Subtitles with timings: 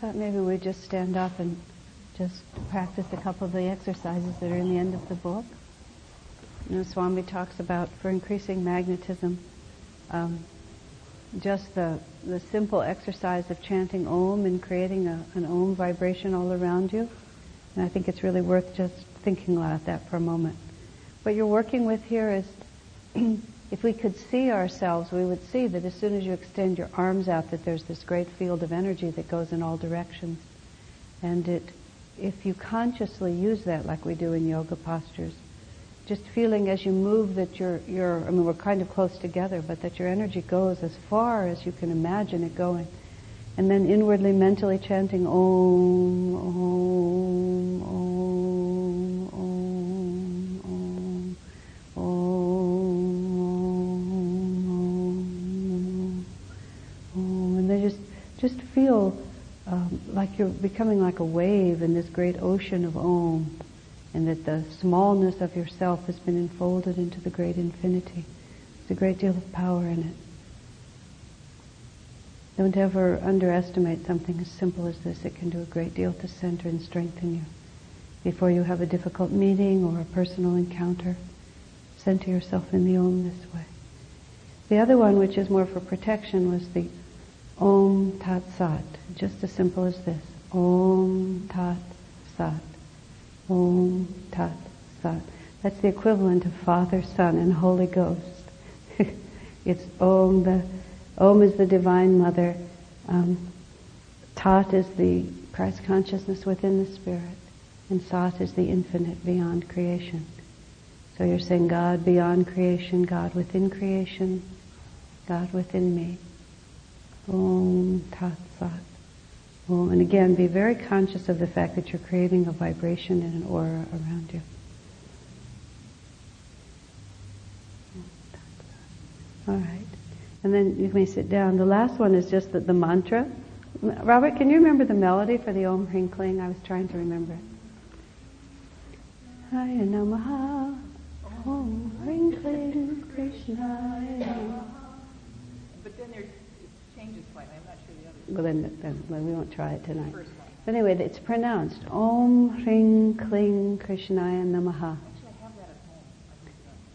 [0.00, 1.60] Thought maybe we'd just stand up and
[2.16, 5.44] just practice a couple of the exercises that are in the end of the book.
[6.70, 9.40] You know, Swami talks about for increasing magnetism,
[10.12, 10.38] um,
[11.40, 16.52] just the, the simple exercise of chanting Om and creating a, an Om vibration all
[16.52, 17.08] around you.
[17.74, 20.56] And I think it's really worth just thinking about that for a moment.
[21.24, 22.44] What you're working with here
[23.16, 23.38] is
[23.70, 26.88] if we could see ourselves, we would see that as soon as you extend your
[26.94, 30.38] arms out, that there's this great field of energy that goes in all directions.
[31.22, 31.64] And it,
[32.18, 35.34] if you consciously use that like we do in yoga postures,
[36.06, 39.60] just feeling as you move that you're, you're, I mean, we're kind of close together,
[39.60, 42.86] but that your energy goes as far as you can imagine it going.
[43.58, 47.07] And then inwardly, mentally chanting Om, Om,
[60.38, 63.58] you're becoming like a wave in this great ocean of Om
[64.14, 68.24] and that the smallness of yourself has been enfolded into the great infinity.
[68.78, 70.16] There's a great deal of power in it.
[72.56, 75.24] Don't ever underestimate something as simple as this.
[75.24, 77.42] It can do a great deal to center and strengthen you.
[78.24, 81.16] Before you have a difficult meeting or a personal encounter,
[81.98, 83.64] center yourself in the Om this way.
[84.68, 86.88] The other one, which is more for protection, was the
[87.60, 88.84] Om Tat Sat.
[89.16, 90.22] Just as simple as this.
[90.52, 91.76] Om Tat
[92.36, 92.60] Sat.
[93.48, 94.56] Om Tat
[95.02, 95.22] Sat.
[95.62, 98.44] That's the equivalent of Father, Son, and Holy Ghost.
[99.64, 100.44] it's Om.
[100.44, 100.62] The
[101.18, 102.54] Om is the Divine Mother.
[103.08, 103.52] Um,
[104.36, 107.36] Tat is the Christ consciousness within the Spirit,
[107.90, 110.24] and Sat is the infinite beyond creation.
[111.16, 114.42] So you're saying God beyond creation, God within creation,
[115.26, 116.18] God within me.
[117.28, 118.70] Om Tat Sat.
[119.68, 119.90] Om.
[119.90, 123.50] And again, be very conscious of the fact that you're creating a vibration and an
[123.50, 124.40] aura around you.
[129.46, 129.86] All right.
[130.44, 131.56] And then you may sit down.
[131.56, 133.26] The last one is just the, the mantra.
[133.80, 136.40] Robert, can you remember the melody for the Om Hring Kling?
[136.40, 137.38] I was trying to remember it.
[139.50, 140.76] Haya Namaha
[141.46, 144.04] Om Hring Kling Krishna.
[145.82, 147.56] But then there's, it changes slightly.
[147.56, 147.78] I'm not
[148.36, 148.96] others.
[149.08, 150.14] Well, we won't try it tonight.
[150.64, 154.98] But anyway, it's pronounced Om Hring Kling Krishnaya Namaha.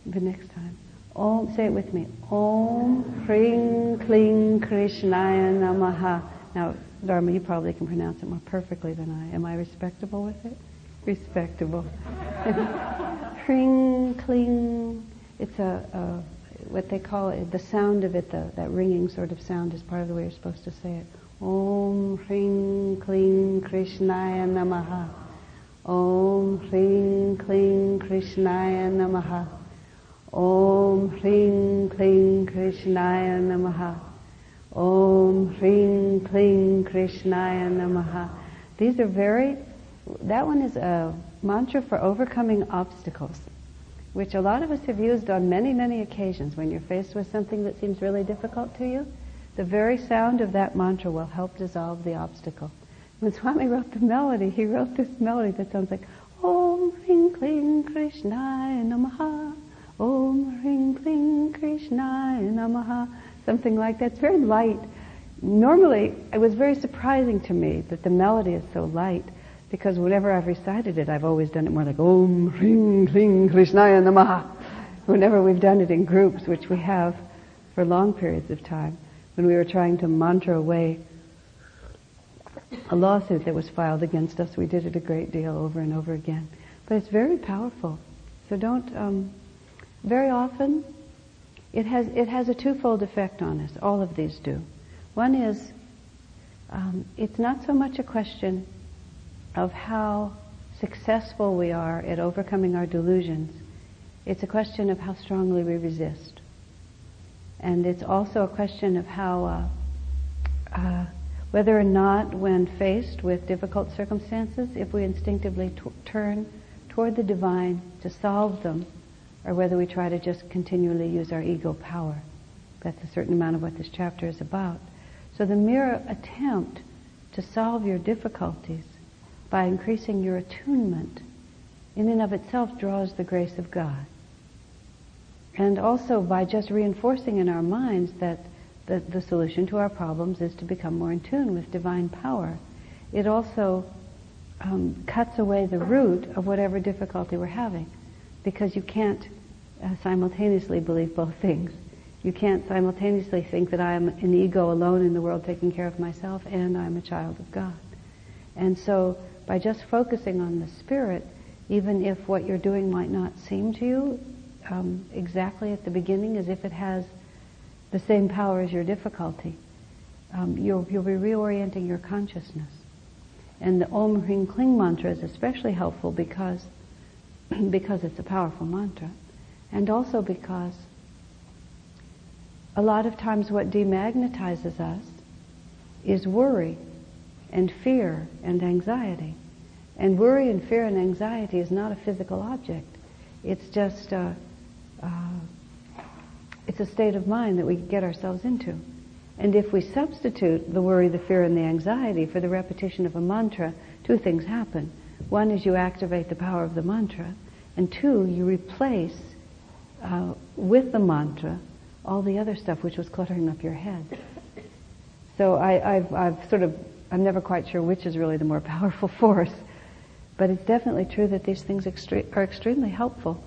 [0.05, 0.77] The next time.
[1.16, 2.07] Om, say it with me.
[2.29, 6.22] Om Hring Kling Krishnaya Namaha.
[6.55, 9.35] Now, Dharma, you probably can pronounce it more perfectly than I.
[9.35, 10.57] Am I respectable with it?
[11.05, 11.81] Respectable.
[13.46, 15.05] Hring Kling.
[15.40, 19.31] It's a, a, what they call it, the sound of it, the, that ringing sort
[19.31, 21.05] of sound is part of the way you're supposed to say it.
[21.43, 25.09] Om Hring Kling Krishnaya Namaha.
[25.85, 29.49] Om Hring Kling Krishnaya Namaha.
[30.31, 33.99] Om Hring Kling Krishnaya Namaha.
[34.73, 38.29] Om Hring Kling Krishnaya Namaha.
[38.78, 39.57] These are very,
[40.22, 43.37] that one is a mantra for overcoming obstacles,
[44.13, 47.29] which a lot of us have used on many, many occasions when you're faced with
[47.34, 49.05] something that seems really difficult to you.
[49.55, 52.72] The very sound of that mantra will help dissolve the obstacle.
[53.20, 56.08] When Swami wrote the melody, he wrote this melody that sounds like
[56.44, 59.55] Om Hring Kling Krishnaya Namaha.
[60.00, 63.08] Om Hring Kling Krishnaya Namaha.
[63.46, 64.14] Something like that.
[64.14, 64.79] It's very light.
[65.44, 69.26] Normally, it was very surprising to me that the melody is so light
[69.70, 74.02] because whenever I've recited it, I've always done it more like Om Hring Kling Krishnaya
[74.02, 74.49] Namaha.
[75.06, 77.16] Whenever we've done it in groups, which we have
[77.76, 78.97] for long periods of time,
[79.35, 81.00] when we were trying to mantra away
[82.90, 85.94] a lawsuit that was filed against us, we did it a great deal over and
[85.94, 86.47] over again.
[86.88, 88.00] But it's very powerful.
[88.50, 89.32] So don't, um,
[90.03, 90.84] very often,
[91.72, 93.72] it has, it has a twofold effect on us.
[93.82, 94.62] All of these do.
[95.14, 95.72] One is,
[96.70, 98.68] um, it's not so much a question
[99.56, 100.34] of how
[100.80, 103.52] successful we are at overcoming our delusions.
[104.26, 106.33] It's a question of how strongly we resist.
[107.63, 111.05] And it's also a question of how, uh, uh,
[111.51, 116.45] whether or not, when faced with difficult circumstances, if we instinctively t- turn
[116.89, 118.85] toward the divine to solve them,
[119.45, 122.21] or whether we try to just continually use our ego power.
[122.81, 124.79] That's a certain amount of what this chapter is about.
[125.37, 126.81] So the mere attempt
[127.31, 128.83] to solve your difficulties
[129.49, 131.21] by increasing your attunement
[131.95, 134.05] in and of itself draws the grace of God.
[135.55, 138.40] And also by just reinforcing in our minds that
[138.88, 142.58] the, the solution to our problems is to become more in tune with divine power.
[143.11, 143.85] It also
[144.61, 147.90] um, cuts away the root of whatever difficulty we're having
[148.44, 149.28] because you can't
[149.84, 151.72] uh, simultaneously believe both things.
[152.23, 155.88] You can't simultaneously think that I am an ego alone in the world taking care
[155.88, 157.73] of myself and I'm a child of God.
[158.56, 161.28] And so by just focusing on the spirit,
[161.70, 164.20] even if what you're doing might not seem to you
[164.69, 167.05] um, exactly at the beginning as if it has
[167.91, 169.55] the same power as your difficulty,
[170.33, 172.71] um, you'll, you'll be reorienting your consciousness.
[173.61, 176.65] And the Om Hring Kling mantra is especially helpful because,
[177.69, 179.11] because it's a powerful mantra.
[179.71, 180.73] And also because
[182.75, 185.05] a lot of times what demagnetizes us
[186.03, 186.77] is worry
[187.51, 189.35] and fear and anxiety.
[189.97, 192.87] And worry and fear and anxiety is not a physical object.
[193.43, 194.35] It's just a,
[195.03, 196.02] uh,
[196.67, 198.76] it's a state of mind that we get ourselves into.
[199.38, 203.16] And if we substitute the worry, the fear, and the anxiety for the repetition of
[203.16, 203.73] a mantra,
[204.03, 204.91] two things happen.
[205.29, 207.34] One is you activate the power of the mantra,
[207.76, 209.20] and two, you replace
[210.03, 211.59] uh, with the mantra
[212.06, 214.20] all the other stuff which was cluttering up your head.
[215.38, 216.78] So I, have I've sort of,
[217.11, 219.53] I'm never quite sure which is really the more powerful force,
[220.38, 223.44] but it's definitely true that these things extre- are extremely helpful.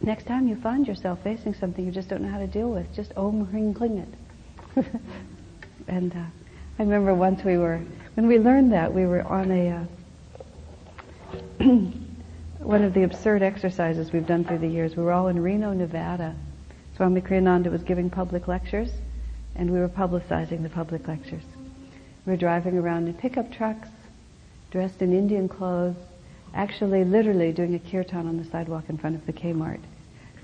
[0.00, 2.94] Next time you find yourself facing something you just don't know how to deal with,
[2.94, 4.84] just om ring kling it.
[5.88, 6.24] and uh,
[6.78, 7.80] I remember once we were,
[8.14, 9.84] when we learned that, we were on a, uh,
[12.58, 14.96] one of the absurd exercises we've done through the years.
[14.96, 16.36] We were all in Reno, Nevada.
[16.96, 18.90] Swami Kriyananda was giving public lectures,
[19.56, 21.44] and we were publicizing the public lectures.
[22.24, 23.88] We were driving around in pickup trucks,
[24.70, 25.96] dressed in Indian clothes,
[26.54, 29.80] actually literally doing a kirtan on the sidewalk in front of the Kmart.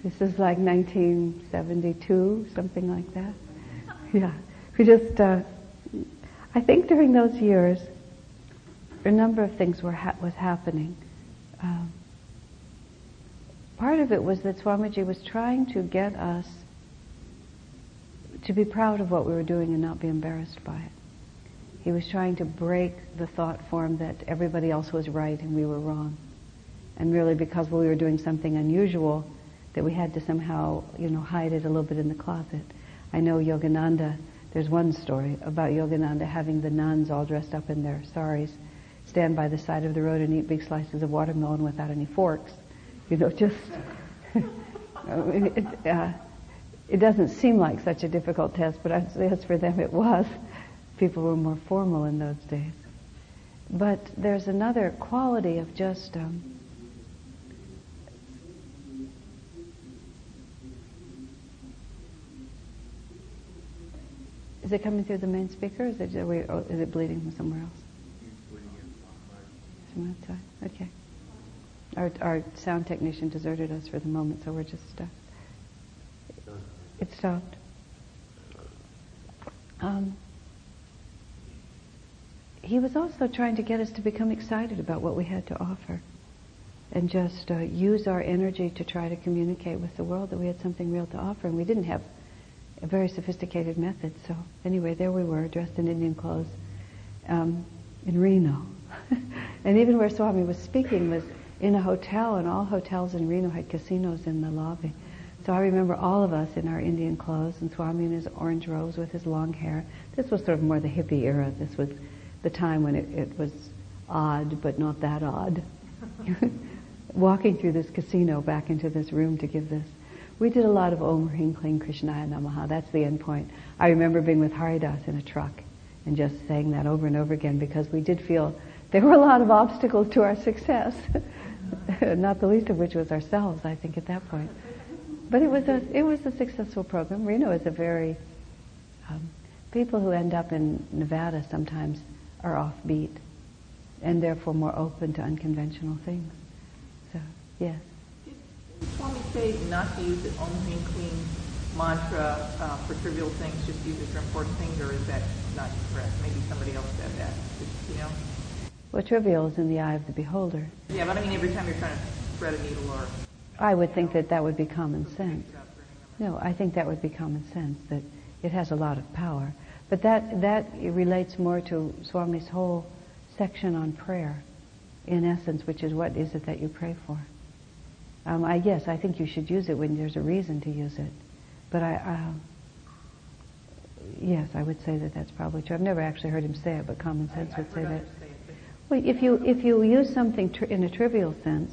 [0.03, 3.33] This is like 1972, something like that.
[4.13, 4.33] Yeah.
[4.79, 5.41] We just, uh,
[6.55, 7.79] I think during those years,
[9.05, 10.97] a number of things were ha- was happening.
[11.63, 11.93] Um,
[13.77, 16.47] part of it was that Swamiji was trying to get us
[18.45, 20.93] to be proud of what we were doing and not be embarrassed by it.
[21.85, 25.67] He was trying to break the thought form that everybody else was right and we
[25.67, 26.17] were wrong.
[26.97, 29.23] And really because we were doing something unusual,
[29.75, 32.63] that we had to somehow, you know, hide it a little bit in the closet.
[33.13, 34.17] I know Yogananda,
[34.55, 38.51] there's one story about Yogananda having the nuns all dressed up in their saris
[39.05, 42.07] stand by the side of the road and eat big slices of watermelon without any
[42.07, 42.53] forks.
[43.11, 43.57] You know, just,
[44.35, 46.13] it, uh,
[46.89, 50.25] it doesn't seem like such a difficult test, but as for them it was
[50.99, 52.73] people were more formal in those days.
[53.71, 56.55] But there's another quality of just um,
[64.65, 65.85] Is it coming through the main speaker?
[65.85, 68.63] Is it, we, oh, is it bleeding from somewhere else?
[69.93, 70.73] From outside?
[70.75, 70.89] Okay.
[71.99, 75.09] Our, our sound technician deserted us for the moment, so we're just stuck.
[76.99, 77.57] It stopped.
[79.83, 80.17] Um,
[82.65, 85.61] he was also trying to get us to become excited about what we had to
[85.61, 86.01] offer
[86.93, 90.47] and just uh, use our energy to try to communicate with the world that we
[90.47, 91.47] had something real to offer.
[91.47, 92.03] And we didn't have
[92.83, 94.15] a very sophisticated method.
[94.27, 96.47] So anyway, there we were, dressed in Indian clothes
[97.29, 97.67] um,
[98.07, 98.65] in Reno.
[99.65, 101.25] and even where Swami was speaking was
[101.61, 104.93] in a hotel, and all hotels in Reno had casinos in the lobby.
[105.45, 108.69] So I remember all of us in our Indian clothes, and Swami in his orange
[108.69, 109.85] robes with his long hair.
[110.17, 111.53] This was sort of more the hippie era.
[111.59, 111.89] This was
[112.45, 113.51] the time when it, it was
[114.09, 115.63] odd, but not that odd.
[117.15, 119.87] Walking through this casino back into this room to give this.
[120.39, 122.69] We did a lot of Om Hring Kling Krishnaya Namaha.
[122.69, 123.51] That's the end point.
[123.79, 125.53] I remember being with Haridas in a truck
[126.07, 128.55] and just saying that over and over again because we did feel
[128.91, 130.95] there were a lot of obstacles to our success.
[132.03, 134.51] not the least of which was ourselves, I think, at that point.
[135.31, 137.25] But it was a it was a successful program.
[137.25, 138.17] Reno is a very
[139.09, 139.31] um,
[139.73, 142.01] people who end up in Nevada sometimes
[142.45, 143.11] are offbeat
[144.03, 146.33] and therefore more open to unconventional things.
[147.13, 147.19] So,
[147.59, 147.81] yes.
[148.27, 148.35] Did
[148.97, 151.25] Swami say not to use the Om Hring Kling
[151.77, 155.23] mantra uh, for trivial things, just use it for important things, or is that
[155.57, 156.13] not correct?
[156.23, 157.33] Maybe somebody else said that.
[157.91, 158.09] you know?
[158.93, 160.67] Well, trivial is in the eye of the beholder.
[160.91, 162.05] Yeah, but I mean every time you're trying to
[162.39, 163.07] thread a needle or...
[163.59, 165.47] I would think that that would be common sense.
[166.19, 168.03] No, I think that would be common sense, that
[168.43, 169.53] it has a lot of power.
[169.91, 172.87] But that, that relates more to Swami's whole
[173.37, 174.43] section on prayer,
[175.07, 177.19] in essence, which is what is it that you pray for.
[178.27, 180.99] Um, I yes, I think you should use it when there's a reason to use
[180.99, 181.13] it,
[181.71, 182.33] but I, uh,
[184.19, 185.75] yes, I would say that that's probably true.
[185.75, 187.87] I've never actually heard him say it, but common sense I, would say that.
[187.87, 188.55] others say it, but
[188.89, 191.71] Well, if you if you use something tr- in a trivial sense,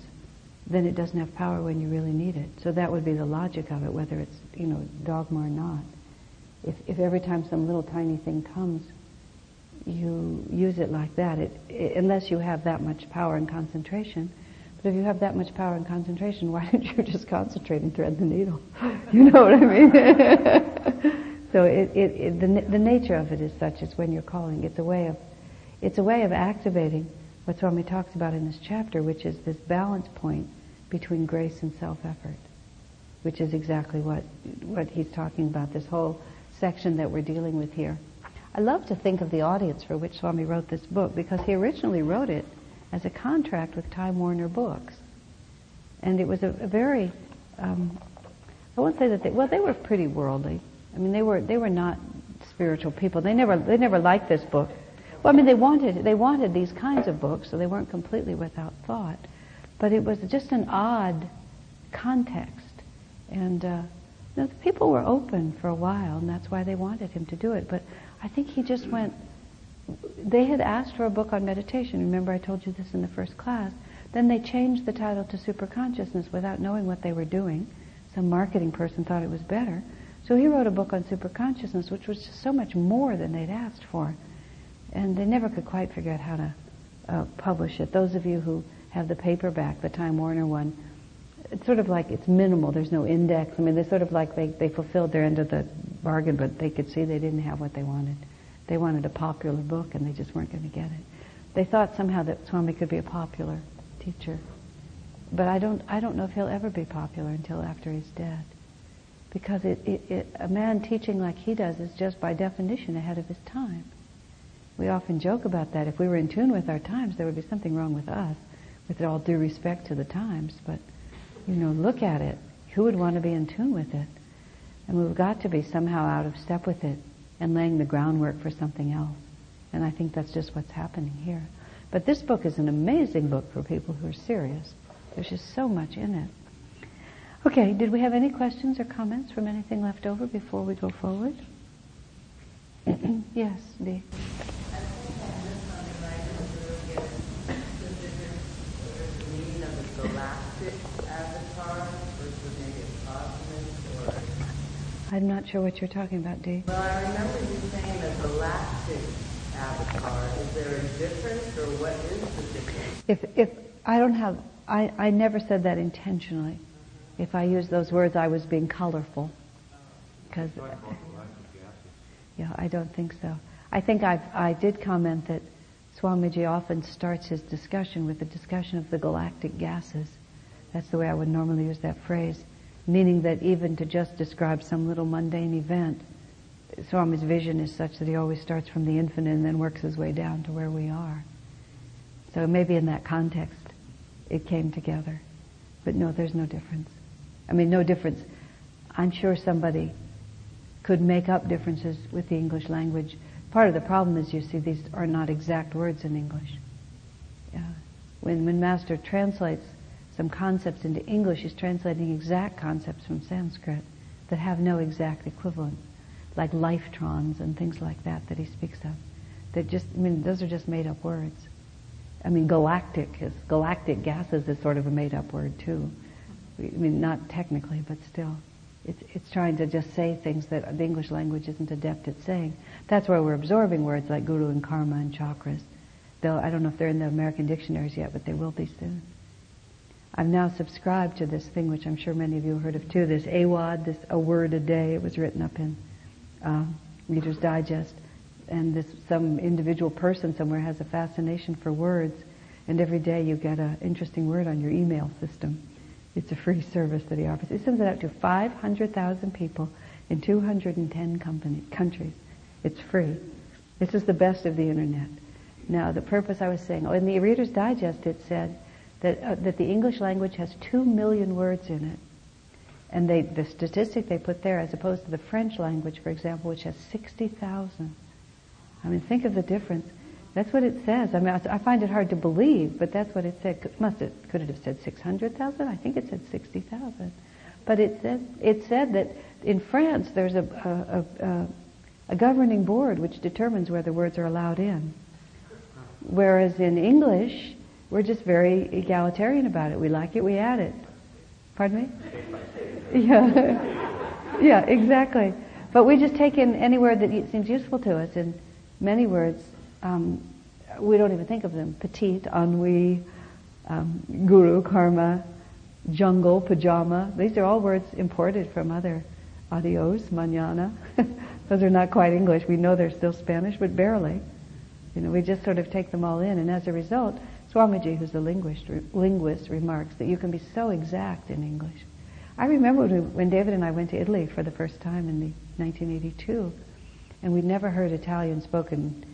[0.67, 2.49] then it doesn't have power when you really need it.
[2.61, 5.83] So that would be the logic of it, whether it's you know dogma or not.
[6.63, 8.83] If if every time some little tiny thing comes,
[9.85, 14.31] you use it like that, it, i unless you have that much power and concentration.
[14.81, 17.95] But if you have that much power and concentration, why don't you just concentrate and
[17.95, 18.59] thread the needle?
[19.13, 19.91] You know what I mean?
[21.51, 23.81] so it, it, it the the nature of it is such.
[23.81, 24.63] It's when you're calling.
[24.63, 25.17] It's a way of
[25.81, 27.07] it's a way of activating
[27.45, 30.47] what Swami talks about in this chapter, which is this balance point
[30.89, 32.37] between grace and self-effort,
[33.23, 34.23] which is exactly what
[34.63, 35.73] what he's talking about.
[35.73, 36.21] This whole
[36.61, 37.97] section that we're dealing with here.
[38.55, 41.55] I love to think of the audience for which Swami wrote this book because he
[41.55, 42.45] originally wrote it
[42.93, 44.93] as a contract with Time Warner Books,
[46.01, 47.11] and it was a, a very
[47.57, 47.99] um,
[48.77, 50.61] I won't say that they well they were pretty worldly.
[50.95, 51.97] I mean they were they were not
[52.49, 53.21] spiritual people.
[53.21, 54.69] They never they never liked this book.
[55.23, 58.35] Well, I mean they wanted they wanted these kinds of books, so they weren't completely
[58.35, 59.19] without thought.
[59.79, 61.27] But it was just an odd
[61.91, 62.83] context,
[63.29, 63.81] and uh,
[64.37, 67.35] know, the people were open for a while, and that's why they wanted him to
[67.35, 67.67] do it.
[67.69, 67.83] But
[68.23, 69.13] I think he just went.
[70.17, 71.99] They had asked for a book on meditation.
[71.99, 73.71] Remember, I told you this in the first class.
[74.13, 77.67] Then they changed the title to Superconsciousness without knowing what they were doing.
[78.13, 79.81] Some marketing person thought it was better.
[80.27, 83.49] So he wrote a book on superconsciousness, which was just so much more than they'd
[83.49, 84.13] asked for.
[84.93, 86.53] And they never could quite figure out how to
[87.07, 87.91] uh, publish it.
[87.91, 90.75] Those of you who have the paperback, the Time Warner one,
[91.51, 92.71] it's sort of like it's minimal.
[92.71, 93.51] There's no index.
[93.57, 95.67] I mean, they're sort of like they, they fulfilled their end of the
[96.03, 98.15] bargain, but they could see they didn't have what they wanted.
[98.67, 101.05] They wanted a popular book, and they just weren't going to get it.
[101.53, 103.59] They thought somehow that Swami could be a popular
[103.99, 104.39] teacher,
[105.31, 105.81] but I don't.
[105.89, 108.45] I don't know if he'll ever be popular until after he's dead,
[109.33, 113.17] because it, it, it, a man teaching like he does is just by definition ahead
[113.17, 113.83] of his time.
[114.77, 115.87] We often joke about that.
[115.87, 118.37] If we were in tune with our times, there would be something wrong with us,
[118.87, 120.53] with all due respect to the times.
[120.65, 120.79] But
[121.47, 122.37] you know, look at it.
[122.73, 124.07] Who would want to be in tune with it?
[124.87, 126.97] And we've got to be somehow out of step with it
[127.39, 129.17] and laying the groundwork for something else.
[129.73, 131.43] And I think that's just what's happening here.
[131.91, 134.73] But this book is an amazing book for people who are serious.
[135.15, 136.29] There's just so much in it.
[137.45, 140.89] Okay, did we have any questions or comments from anything left over before we go
[141.01, 141.35] forward?
[143.33, 144.03] yes, Dee
[151.11, 153.65] avatar versus maybe a cosmic
[153.97, 154.13] or
[155.13, 156.63] I'm not sure what you're talking about, Dee.
[156.67, 159.01] well I remember you saying a galactic
[159.57, 160.25] avatar.
[160.39, 163.03] Is there a difference or what is the difference?
[163.09, 163.49] If, if
[163.85, 164.37] I don't have,
[164.69, 166.53] I, I never said that intentionally.
[166.53, 167.23] Mm-hmm.
[167.23, 169.29] If I used those words, I was being colorful.
[170.29, 170.49] Because,
[172.37, 173.35] yeah, I don't think so.
[173.69, 175.41] I think I I did comment that
[175.99, 180.07] Swamiji often starts his discussion with a discussion of the galactic gases.
[180.73, 182.45] That's the way I would normally use that phrase,
[182.91, 186.01] meaning that even to just describe some little mundane event,
[186.89, 189.97] Swami's vision is such that he always starts from the infinite and then works his
[189.97, 191.23] way down to where we are.
[192.33, 193.73] So maybe in that context,
[194.29, 195.21] it came together.
[195.83, 196.89] But no, there's no difference.
[197.49, 198.21] I mean, no difference.
[198.95, 199.91] I'm sure somebody
[200.83, 203.17] could make up differences with the English language.
[203.51, 206.53] Part of the problem is, you see, these are not exact words in English.
[207.53, 207.61] Yeah.
[208.21, 209.65] When, when Master translates
[210.17, 213.83] some concepts into English, he's translating exact concepts from Sanskrit
[214.29, 215.77] that have no exact equivalent,
[216.35, 218.91] like lifetrons and things like that that he speaks of.
[219.53, 221.47] That just, I mean, those are just made up words.
[222.23, 225.89] I mean, galactic is, galactic gases is sort of a made up word too.
[226.59, 228.35] I mean, not technically, but still.
[228.85, 232.55] It's, it's trying to just say things that the English language isn't adept at saying.
[232.87, 235.61] That's where we're absorbing words like guru and karma and chakras.
[236.21, 238.67] Though I don't know if they're in the American dictionaries yet, but they will be
[238.79, 239.01] soon.
[240.13, 242.89] I've now subscribed to this thing, which I'm sure many of you have heard of
[242.89, 244.93] too, this AWAD, this a word a day.
[244.93, 245.77] It was written up in
[246.43, 247.93] um, Reader's Digest.
[248.49, 252.21] And this, some individual person somewhere has a fascination for words,
[252.67, 255.65] and every day you get an interesting word on your email system.
[256.15, 257.47] It's a free service that he offers.
[257.47, 259.69] He sends it out to 500,000 people
[260.09, 262.13] in 210 company, countries.
[262.65, 263.15] It's free.
[263.79, 265.07] This is the best of the internet.
[265.69, 268.59] Now, the purpose I was saying, oh, in the Reader's Digest it said
[269.01, 271.99] that, uh, that the English language has 2 million words in it.
[272.91, 276.49] And they, the statistic they put there, as opposed to the French language, for example,
[276.49, 277.95] which has 60,000.
[278.83, 279.87] I mean, think of the difference.
[280.33, 281.13] That's what it says.
[281.13, 283.73] I mean, I find it hard to believe, but that's what it said.
[283.79, 285.67] Must it, could it have said 600,000?
[285.67, 287.11] I think it said 60,000.
[287.65, 289.11] But it said, it said that
[289.43, 291.47] in France there's a, a, a,
[292.09, 294.93] a governing board which determines whether words are allowed in.
[296.01, 297.53] Whereas in English,
[297.91, 299.79] we're just very egalitarian about it.
[299.79, 300.73] We like it, we add it.
[301.55, 301.81] Pardon
[302.93, 302.99] me?
[302.99, 304.37] Yeah.
[304.41, 305.33] yeah, exactly.
[305.73, 308.15] But we just take in any word that seems useful to us.
[308.15, 308.33] And
[308.79, 309.43] many words,
[309.83, 310.23] um,
[310.79, 311.75] we don't even think of them.
[311.79, 313.03] Petite, ennui,
[313.67, 315.23] um, guru, karma,
[315.91, 317.11] jungle, pajama.
[317.17, 319.03] These are all words imported from other
[319.51, 320.73] adios, mañana.
[321.49, 322.47] Those are not quite English.
[322.47, 324.21] We know they're still Spanish, but barely.
[324.95, 327.17] You know, we just sort of take them all in, and as a result,
[327.51, 331.85] Swamiji, who's a linguist, linguist remarks that you can be so exact in English.
[332.37, 335.33] I remember when David and I went to Italy for the first time in the
[335.57, 336.51] 1982,
[337.23, 339.05] and we'd never heard Italian spoken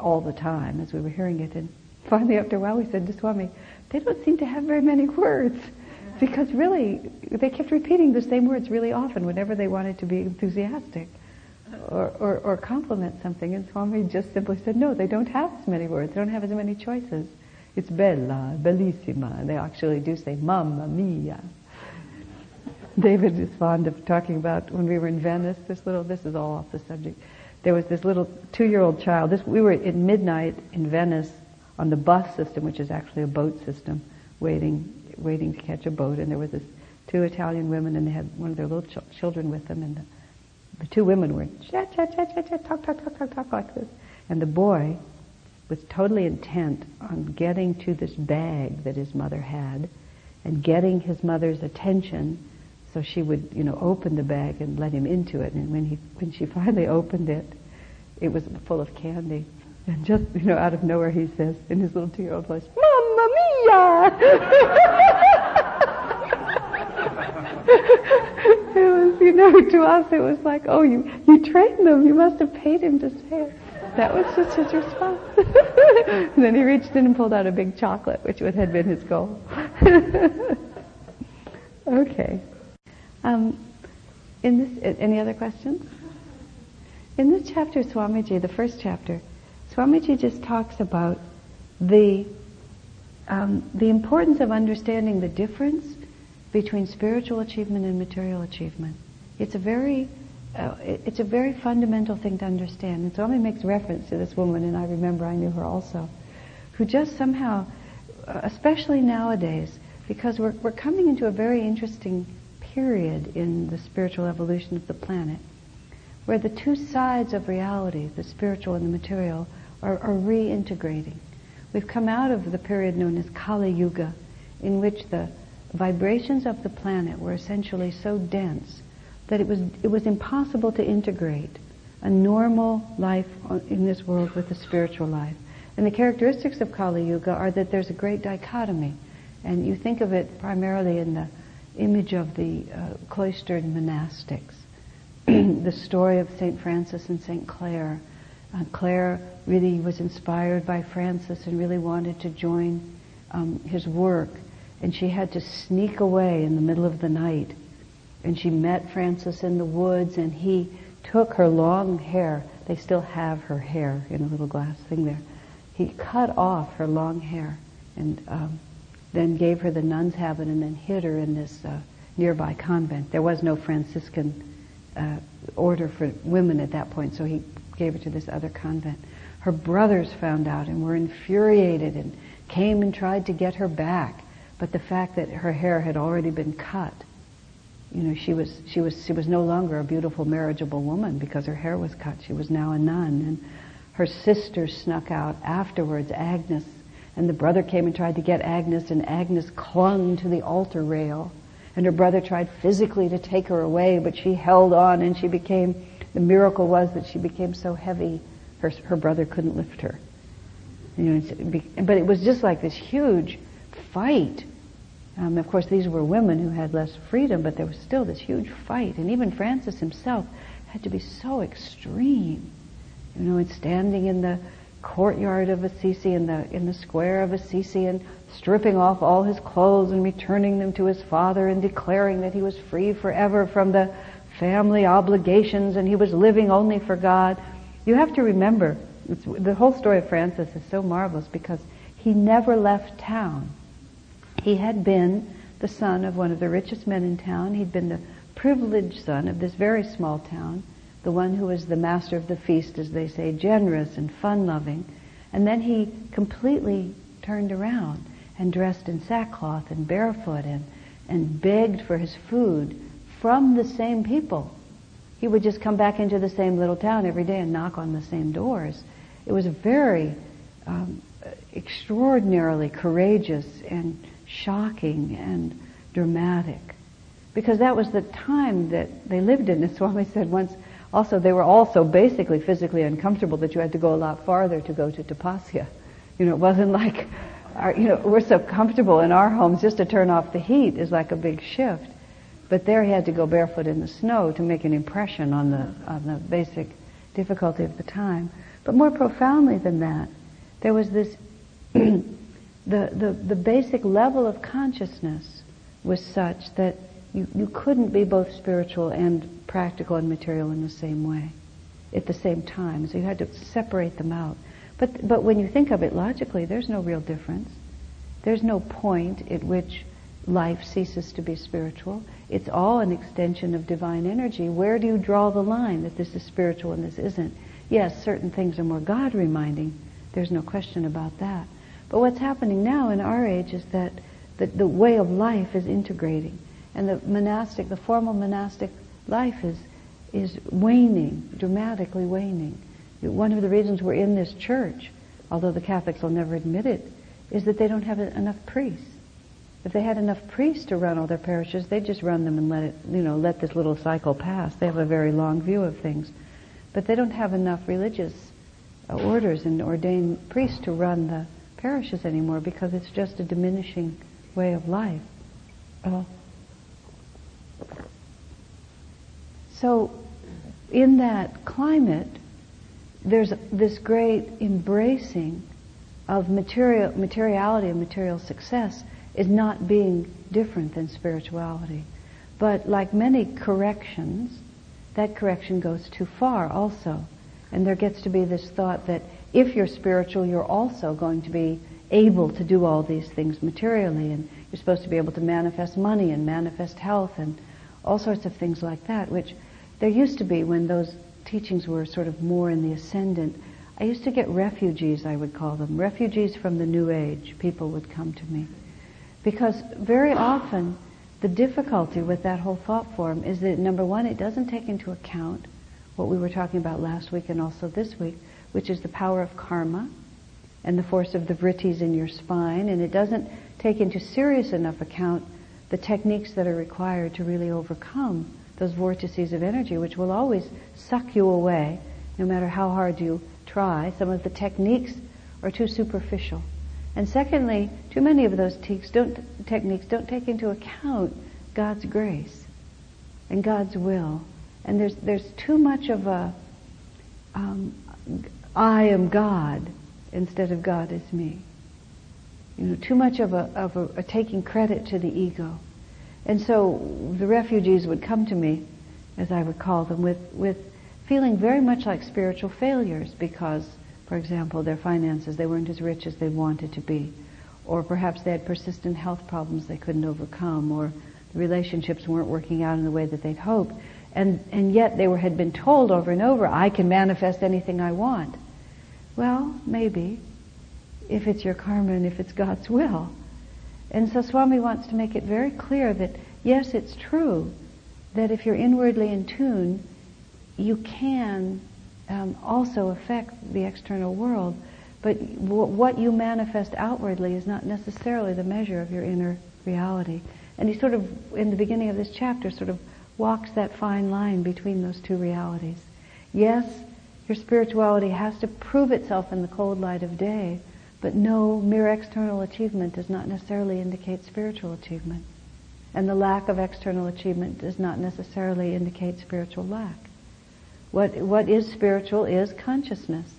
[0.00, 1.54] all the time as we were hearing it.
[1.54, 1.68] And
[2.10, 3.48] finally, after a while, we said to Swami,
[3.90, 5.58] they don't seem to have very many words.
[6.18, 10.20] Because really, they kept repeating the same words really often whenever they wanted to be
[10.20, 11.08] enthusiastic
[11.88, 13.54] or, or, or compliment something.
[13.54, 16.14] And Swami just simply said, no, they don't have as many words.
[16.14, 17.26] They don't have as many choices.
[17.76, 19.46] It's bella, bellissima.
[19.46, 21.40] They actually do say mamma mia.
[22.98, 26.34] David is fond of talking about when we were in Venice, this little, this is
[26.34, 27.20] all off the subject.
[27.62, 29.30] There was this little two-year-old child.
[29.30, 31.30] This, we were at midnight in Venice
[31.78, 34.00] on the bus system, which is actually a boat system,
[34.40, 36.18] waiting, waiting to catch a boat.
[36.18, 36.62] And there was this
[37.08, 39.96] two Italian women, and they had one of their little ch- children with them, and
[39.96, 40.02] the,
[40.80, 43.74] the two women were chat, chat, chat, chat, chat, talk, talk, talk, talk, talk like
[43.74, 43.88] this.
[44.30, 44.96] And the boy
[45.68, 49.88] was totally intent on getting to this bag that his mother had
[50.44, 52.38] and getting his mother's attention
[52.94, 55.52] so she would, you know, open the bag and let him into it.
[55.52, 57.44] And when he, when she finally opened it,
[58.20, 59.44] it was full of candy.
[59.86, 63.28] And just, you know, out of nowhere he says in his little two-year-old voice, Mamma
[63.34, 64.16] mia!
[68.74, 72.06] it was, you know, to us it was like, oh, you, you trained them.
[72.06, 73.52] You must have paid him to say it.
[73.96, 75.20] That was just his response.
[75.36, 79.02] and then he reached in and pulled out a big chocolate, which had been his
[79.04, 79.40] goal.
[81.86, 82.40] okay.
[83.24, 83.58] Um,
[84.42, 85.84] in this, any other questions?
[87.16, 89.20] In this chapter, Swamiji, the first chapter,
[89.72, 91.18] Swamiji just talks about
[91.80, 92.26] the
[93.28, 95.84] um, the importance of understanding the difference
[96.52, 98.96] between spiritual achievement and material achievement.
[99.38, 100.08] It's a very
[100.56, 103.04] uh, it's a very fundamental thing to understand.
[103.04, 106.08] And Swami makes reference to this woman, and I remember I knew her also,
[106.72, 107.66] who just somehow,
[108.26, 112.26] uh, especially nowadays, because we're, we're coming into a very interesting
[112.60, 115.38] period in the spiritual evolution of the planet
[116.26, 119.46] where the two sides of reality, the spiritual and the material,
[119.82, 121.16] are, are reintegrating.
[121.72, 124.12] We've come out of the period known as Kali Yuga,
[124.60, 125.30] in which the
[125.72, 128.82] vibrations of the planet were essentially so dense
[129.28, 131.58] that it was, it was impossible to integrate
[132.02, 133.26] a normal life
[133.68, 135.36] in this world with the spiritual life.
[135.76, 138.94] And the characteristics of Kali Yuga are that there's a great dichotomy.
[139.44, 141.28] And you think of it primarily in the
[141.78, 144.54] image of the uh, cloistered monastics.
[145.26, 146.60] the story of St.
[146.60, 147.46] Francis and St.
[147.46, 148.00] Clare.
[148.54, 152.96] Uh, Clare really was inspired by Francis and really wanted to join
[153.32, 154.30] um, his work.
[154.80, 157.52] And she had to sneak away in the middle of the night.
[158.26, 160.68] And she met Francis in the woods and he
[161.04, 162.42] took her long hair.
[162.66, 165.20] They still have her hair in a little glass thing there.
[165.74, 167.56] He cut off her long hair
[167.94, 168.58] and um,
[169.12, 171.78] then gave her the nun's habit and then hid her in this uh,
[172.16, 173.12] nearby convent.
[173.12, 174.42] There was no Franciscan
[174.96, 175.18] uh,
[175.54, 177.44] order for women at that point, so he
[177.76, 178.98] gave her to this other convent.
[179.38, 182.16] Her brothers found out and were infuriated and
[182.48, 184.24] came and tried to get her back.
[184.58, 186.92] But the fact that her hair had already been cut,
[187.92, 191.46] you know, she was she was she was no longer a beautiful marriageable woman because
[191.46, 192.16] her hair was cut.
[192.26, 193.44] She was now a nun, and
[193.92, 196.10] her sister snuck out afterwards.
[196.10, 196.64] Agnes
[197.16, 200.84] and the brother came and tried to get Agnes, and Agnes clung to the altar
[200.84, 201.32] rail.
[201.74, 205.28] And her brother tried physically to take her away, but she held on and she
[205.28, 208.20] became, the miracle was that she became so heavy,
[208.60, 209.98] her, her brother couldn't lift her.
[210.96, 213.38] You know, but it was just like this huge
[213.92, 214.44] fight.
[215.18, 218.18] Um, of course, these were women who had less freedom, but there was still this
[218.18, 218.98] huge fight.
[218.98, 220.26] And even Francis himself
[220.68, 222.50] had to be so extreme.
[223.16, 224.38] You know, and standing in the
[224.82, 228.04] courtyard of Assisi, in the, in the square of Assisi, and
[228.36, 232.42] stripping off all his clothes and returning them to his father and declaring that he
[232.42, 233.92] was free forever from the
[234.38, 237.40] family obligations and he was living only for God.
[237.86, 238.76] You have to remember,
[239.08, 241.60] the whole story of Francis is so marvelous because
[241.96, 243.48] he never left town.
[244.42, 247.54] He had been the son of one of the richest men in town.
[247.54, 248.00] He'd been the
[248.34, 250.62] privileged son of this very small town
[251.06, 254.84] the one who was the master of the feast, as they say, generous and fun-loving.
[255.32, 258.04] And then he completely turned around
[258.40, 260.64] and dressed in sackcloth and barefoot and,
[261.08, 262.76] and begged for his food
[263.20, 264.52] from the same people.
[265.20, 267.92] He would just come back into the same little town every day and knock on
[267.92, 268.82] the same doors.
[269.26, 270.12] It was very
[270.66, 271.00] um,
[271.54, 275.58] extraordinarily courageous and shocking and
[275.94, 276.60] dramatic.
[277.34, 279.62] Because that was the time that they lived in.
[279.62, 280.52] As Swami said once,
[280.92, 284.60] also they were also basically physically uncomfortable that you had to go a lot farther
[284.60, 285.66] to go to Tapasya.
[286.18, 287.06] You know, it wasn't like,
[287.54, 290.76] our, you know, we're so comfortable in our homes just to turn off the heat
[290.76, 291.86] is like a big shift.
[292.48, 295.50] But there he had to go barefoot in the snow to make an impression on
[295.50, 296.68] the, on the basic
[297.14, 298.30] difficulty of the time.
[298.62, 300.08] But more profoundly than that,
[300.60, 301.16] there was this,
[302.66, 305.42] the, the, the basic level of consciousness
[305.84, 306.76] was such that
[307.14, 311.30] you, you couldn't be both spiritual and practical and material in the same way
[311.94, 312.86] at the same time.
[312.86, 314.36] So you had to separate them out.
[314.78, 317.48] But, but when you think of it logically, there's no real difference.
[318.22, 319.84] There's no point at which
[320.26, 322.02] life ceases to be spiritual.
[322.28, 324.48] It's all an extension of divine energy.
[324.48, 327.34] Where do you draw the line that this is spiritual and this isn't?
[327.70, 329.78] Yes, certain things are more God reminding.
[330.12, 331.46] There's no question about that.
[331.88, 333.92] But what's happening now in our age is that
[334.38, 336.38] the, the way of life is integrating.
[336.74, 338.70] And the monastic, the formal monastic
[339.08, 339.56] life is,
[340.12, 342.58] is waning, dramatically waning.
[343.00, 344.90] One of the reasons we're in this church,
[345.30, 346.84] although the Catholics will never admit it,
[347.30, 348.86] is that they don't have enough priests.
[349.64, 352.48] If they had enough priests to run all their parishes, they'd just run them and
[352.48, 354.54] let it, you know, let this little cycle pass.
[354.56, 356.10] They have a very long view of things.
[356.72, 358.12] But they don't have enough religious
[358.88, 363.96] uh, orders and ordained priests to run the parishes anymore because it's just a diminishing
[364.34, 365.00] way of life.
[365.84, 366.04] Uh,
[369.60, 369.90] so,
[370.70, 372.08] in that climate,
[373.04, 375.42] there's this great embracing
[376.08, 378.82] of material, materiality and material success
[379.14, 381.84] is not being different than spirituality.
[382.38, 384.38] But like many corrections,
[384.94, 387.04] that correction goes too far also.
[387.52, 389.02] And there gets to be this thought that
[389.36, 394.10] if you're spiritual, you're also going to be able to do all these things materially.
[394.12, 397.38] And you're supposed to be able to manifest money and manifest health and
[397.84, 399.34] all sorts of things like that, which
[399.78, 400.94] there used to be when those
[401.26, 403.36] teachings were sort of more in the ascendant.
[403.78, 407.36] I used to get refugees, I would call them, refugees from the New Age.
[407.38, 408.48] People would come to me.
[409.22, 410.78] Because very often
[411.20, 414.92] the difficulty with that whole thought form is that number one, it doesn't take into
[414.92, 415.46] account
[415.96, 418.16] what we were talking about last week and also this week,
[418.56, 419.86] which is the power of karma
[420.64, 424.54] and the force of the vrittis in your spine, and it doesn't take into serious
[424.54, 425.22] enough account
[425.68, 430.42] the techniques that are required to really overcome those vortices of energy, which will always
[430.74, 431.78] suck you away,
[432.16, 433.92] no matter how hard you try.
[433.98, 434.94] Some of the techniques
[435.42, 436.42] are too superficial.
[436.96, 441.14] And secondly, too many of those techniques don't, techniques don't take into account
[441.52, 442.46] God's grace
[443.28, 444.22] and God's will.
[444.64, 446.34] And there's, there's too much of a,
[447.34, 447.74] um,
[448.56, 449.70] I am God
[450.12, 451.38] instead of God is me.
[452.56, 455.58] You know, too much of a, of a, a taking credit to the ego.
[456.24, 458.66] And so the refugees would come to me,
[459.16, 460.56] as I would call them, with, with
[461.06, 463.68] feeling very much like spiritual failures because
[464.06, 467.12] for example, their finances, they weren't as rich as they wanted to be.
[467.64, 470.92] Or perhaps they had persistent health problems they couldn't overcome, or
[471.32, 473.74] the relationships weren't working out in the way that they'd hoped.
[474.12, 477.80] And, and yet they were, had been told over and over, I can manifest anything
[477.80, 478.36] I want.
[479.16, 480.20] Well, maybe,
[481.08, 483.10] if it's your karma and if it's God's will.
[483.90, 487.52] And so Swami wants to make it very clear that, yes, it's true
[488.14, 489.82] that if you're inwardly in tune,
[490.56, 491.60] you can
[492.08, 494.56] um, also affect the external world.
[495.02, 500.20] But w- what you manifest outwardly is not necessarily the measure of your inner reality.
[500.58, 502.78] And he sort of, in the beginning of this chapter, sort of
[503.18, 505.78] walks that fine line between those two realities.
[506.32, 506.66] Yes,
[507.28, 510.60] your spirituality has to prove itself in the cold light of day,
[511.00, 515.24] but no mere external achievement does not necessarily indicate spiritual achievement.
[515.94, 519.96] And the lack of external achievement does not necessarily indicate spiritual lack.
[520.92, 523.30] What, what is spiritual is consciousness.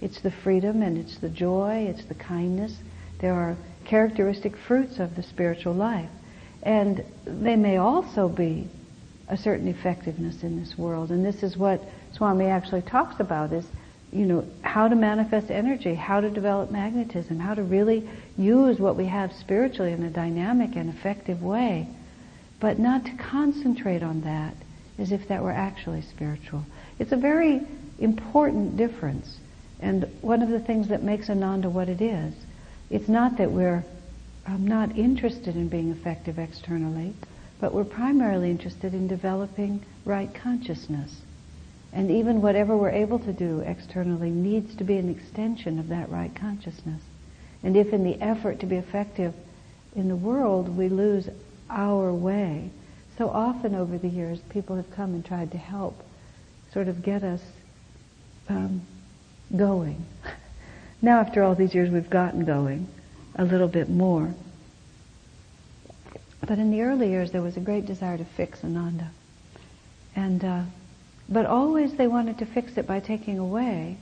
[0.00, 2.76] It's the freedom and it's the joy, it's the kindness.
[3.20, 6.10] There are characteristic fruits of the spiritual life.
[6.62, 8.68] And they may also be
[9.28, 11.10] a certain effectiveness in this world.
[11.10, 11.80] And this is what
[12.14, 13.64] Swami actually talks about is,
[14.12, 18.96] you know, how to manifest energy, how to develop magnetism, how to really use what
[18.96, 21.88] we have spiritually in a dynamic and effective way,
[22.60, 24.54] but not to concentrate on that
[24.98, 26.64] as if that were actually spiritual.
[26.98, 27.62] It's a very
[27.98, 29.38] important difference.
[29.80, 32.34] And one of the things that makes Ananda what it is,
[32.90, 33.84] it's not that we're
[34.46, 37.14] um, not interested in being effective externally,
[37.60, 41.21] but we're primarily interested in developing right consciousness.
[41.92, 46.10] And even whatever we're able to do externally needs to be an extension of that
[46.10, 47.02] right consciousness.
[47.62, 49.34] And if in the effort to be effective
[49.94, 51.28] in the world we lose
[51.68, 52.70] our way,
[53.18, 56.02] so often over the years people have come and tried to help
[56.72, 57.40] sort of get us
[58.48, 58.82] um,
[59.54, 60.04] going.
[61.02, 62.88] now after all these years we've gotten going
[63.36, 64.34] a little bit more.
[66.40, 69.10] But in the early years there was a great desire to fix Ananda.
[70.16, 70.62] And uh,
[71.28, 73.98] but always they wanted to fix it by taking away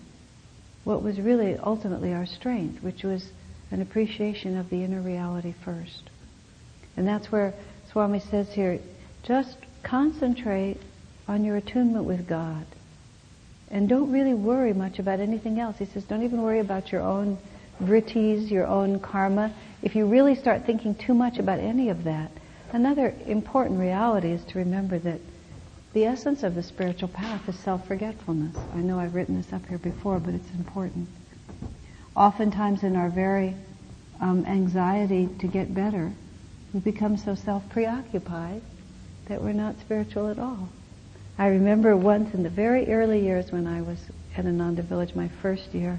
[0.84, 3.30] what was really ultimately our strength, which was
[3.70, 6.10] an appreciation of the inner reality first.
[6.96, 7.54] And that's where
[7.92, 8.78] Swami says here,
[9.22, 10.78] just concentrate
[11.28, 12.66] on your attunement with God.
[13.70, 15.76] And don't really worry much about anything else.
[15.78, 17.38] He says, don't even worry about your own
[17.80, 19.54] vrittis, your own karma.
[19.82, 22.32] If you really start thinking too much about any of that,
[22.72, 25.20] another important reality is to remember that
[25.92, 28.56] the essence of the spiritual path is self-forgetfulness.
[28.74, 31.08] I know I've written this up here before, but it's important.
[32.14, 33.56] Oftentimes in our very
[34.20, 36.12] um, anxiety to get better,
[36.72, 38.62] we become so self-preoccupied
[39.26, 40.68] that we're not spiritual at all.
[41.38, 43.98] I remember once in the very early years when I was
[44.36, 45.98] at Ananda Village, my first year,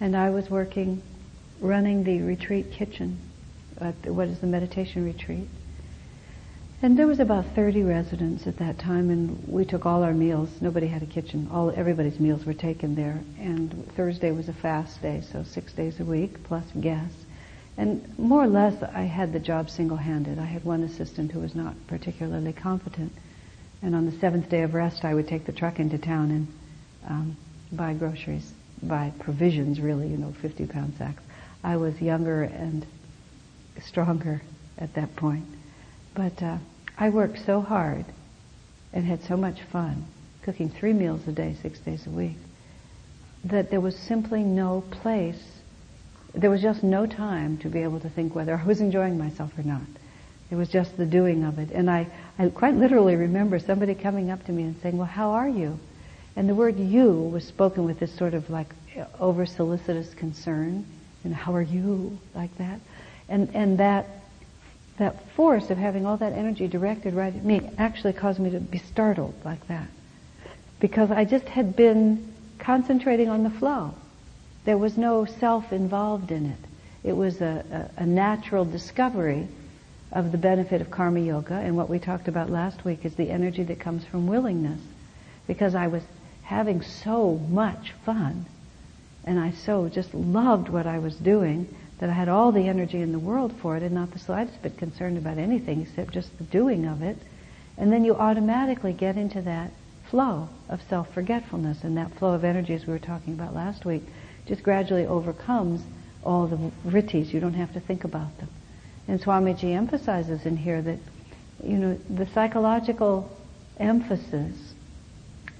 [0.00, 1.02] and I was working,
[1.60, 3.18] running the retreat kitchen,
[3.80, 5.48] at what is the meditation retreat.
[6.82, 10.48] And there was about 30 residents at that time, and we took all our meals.
[10.62, 11.46] Nobody had a kitchen.
[11.52, 13.20] All everybody's meals were taken there.
[13.38, 17.26] And Thursday was a fast day, so six days a week plus guests.
[17.76, 20.38] And more or less, I had the job single-handed.
[20.38, 23.12] I had one assistant who was not particularly competent.
[23.82, 26.48] And on the seventh day of rest, I would take the truck into town and
[27.06, 27.36] um,
[27.72, 28.50] buy groceries,
[28.82, 31.22] buy provisions, really, you know, 50-pound sacks.
[31.62, 32.86] I was younger and
[33.82, 34.40] stronger
[34.78, 35.44] at that point.
[36.14, 36.58] But uh,
[37.00, 38.04] I worked so hard
[38.92, 40.04] and had so much fun
[40.42, 42.36] cooking three meals a day, six days a week,
[43.44, 45.42] that there was simply no place,
[46.34, 49.50] there was just no time to be able to think whether I was enjoying myself
[49.58, 49.80] or not.
[50.50, 51.70] It was just the doing of it.
[51.70, 52.06] And I,
[52.38, 55.78] I quite literally remember somebody coming up to me and saying, well, how are you?
[56.36, 58.68] And the word you was spoken with this sort of like
[59.18, 60.84] over solicitous concern.
[61.24, 62.18] And how are you?
[62.34, 62.80] Like that.
[63.28, 64.06] And, and that
[65.00, 68.60] that force of having all that energy directed right at me actually caused me to
[68.60, 69.88] be startled like that.
[70.78, 73.94] Because I just had been concentrating on the flow.
[74.66, 76.58] There was no self involved in it.
[77.02, 79.48] It was a, a, a natural discovery
[80.12, 83.30] of the benefit of karma yoga, and what we talked about last week is the
[83.30, 84.80] energy that comes from willingness.
[85.46, 86.02] Because I was
[86.42, 88.44] having so much fun,
[89.24, 93.00] and I so just loved what I was doing, that I had all the energy
[93.00, 96.36] in the world for it and not the slightest bit concerned about anything except just
[96.38, 97.18] the doing of it.
[97.76, 99.70] And then you automatically get into that
[100.10, 104.02] flow of self-forgetfulness and that flow of energy as we were talking about last week
[104.46, 105.82] just gradually overcomes
[106.24, 106.56] all the
[106.90, 107.32] vrittis.
[107.32, 108.48] You don't have to think about them.
[109.06, 110.98] And Swamiji emphasizes in here that,
[111.62, 113.30] you know, the psychological
[113.78, 114.56] emphasis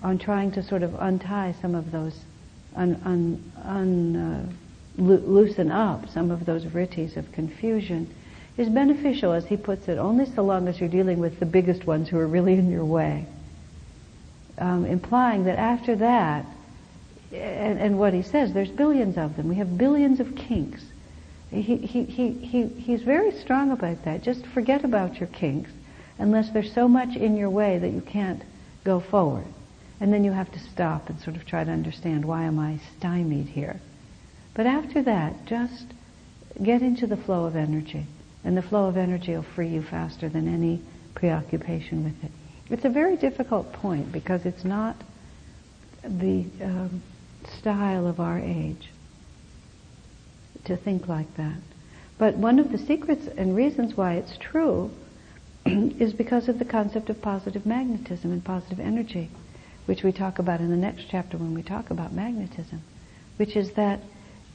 [0.03, 2.18] on trying to sort of untie some of those
[2.74, 4.53] un, un, un uh,
[5.00, 8.12] loosen up some of those vrittis of confusion
[8.56, 11.86] is beneficial, as he puts it, only so long as you're dealing with the biggest
[11.86, 13.26] ones who are really in your way.
[14.58, 16.44] Um, implying that after that,
[17.32, 19.48] and, and, what he says, there's billions of them.
[19.48, 20.84] We have billions of kinks.
[21.50, 24.22] He, he, he, he, he's very strong about that.
[24.22, 25.70] Just forget about your kinks
[26.18, 28.42] unless there's so much in your way that you can't
[28.84, 29.46] go forward.
[30.00, 32.80] And then you have to stop and sort of try to understand why am I
[32.98, 33.80] stymied here.
[34.61, 35.87] But after that, just
[36.62, 38.05] get into the flow of energy.
[38.44, 40.83] And the flow of energy will free you faster than any
[41.14, 42.31] preoccupation with it.
[42.68, 44.96] It's a very difficult point because it's not
[46.05, 47.03] the um,
[47.59, 48.90] style of our age
[50.66, 51.57] to think like that.
[52.18, 54.90] But one of the secrets and reasons why it's true
[55.64, 59.31] is because of the concept of positive magnetism and positive energy,
[59.87, 62.83] which we talk about in the next chapter when we talk about magnetism,
[63.38, 64.01] which is that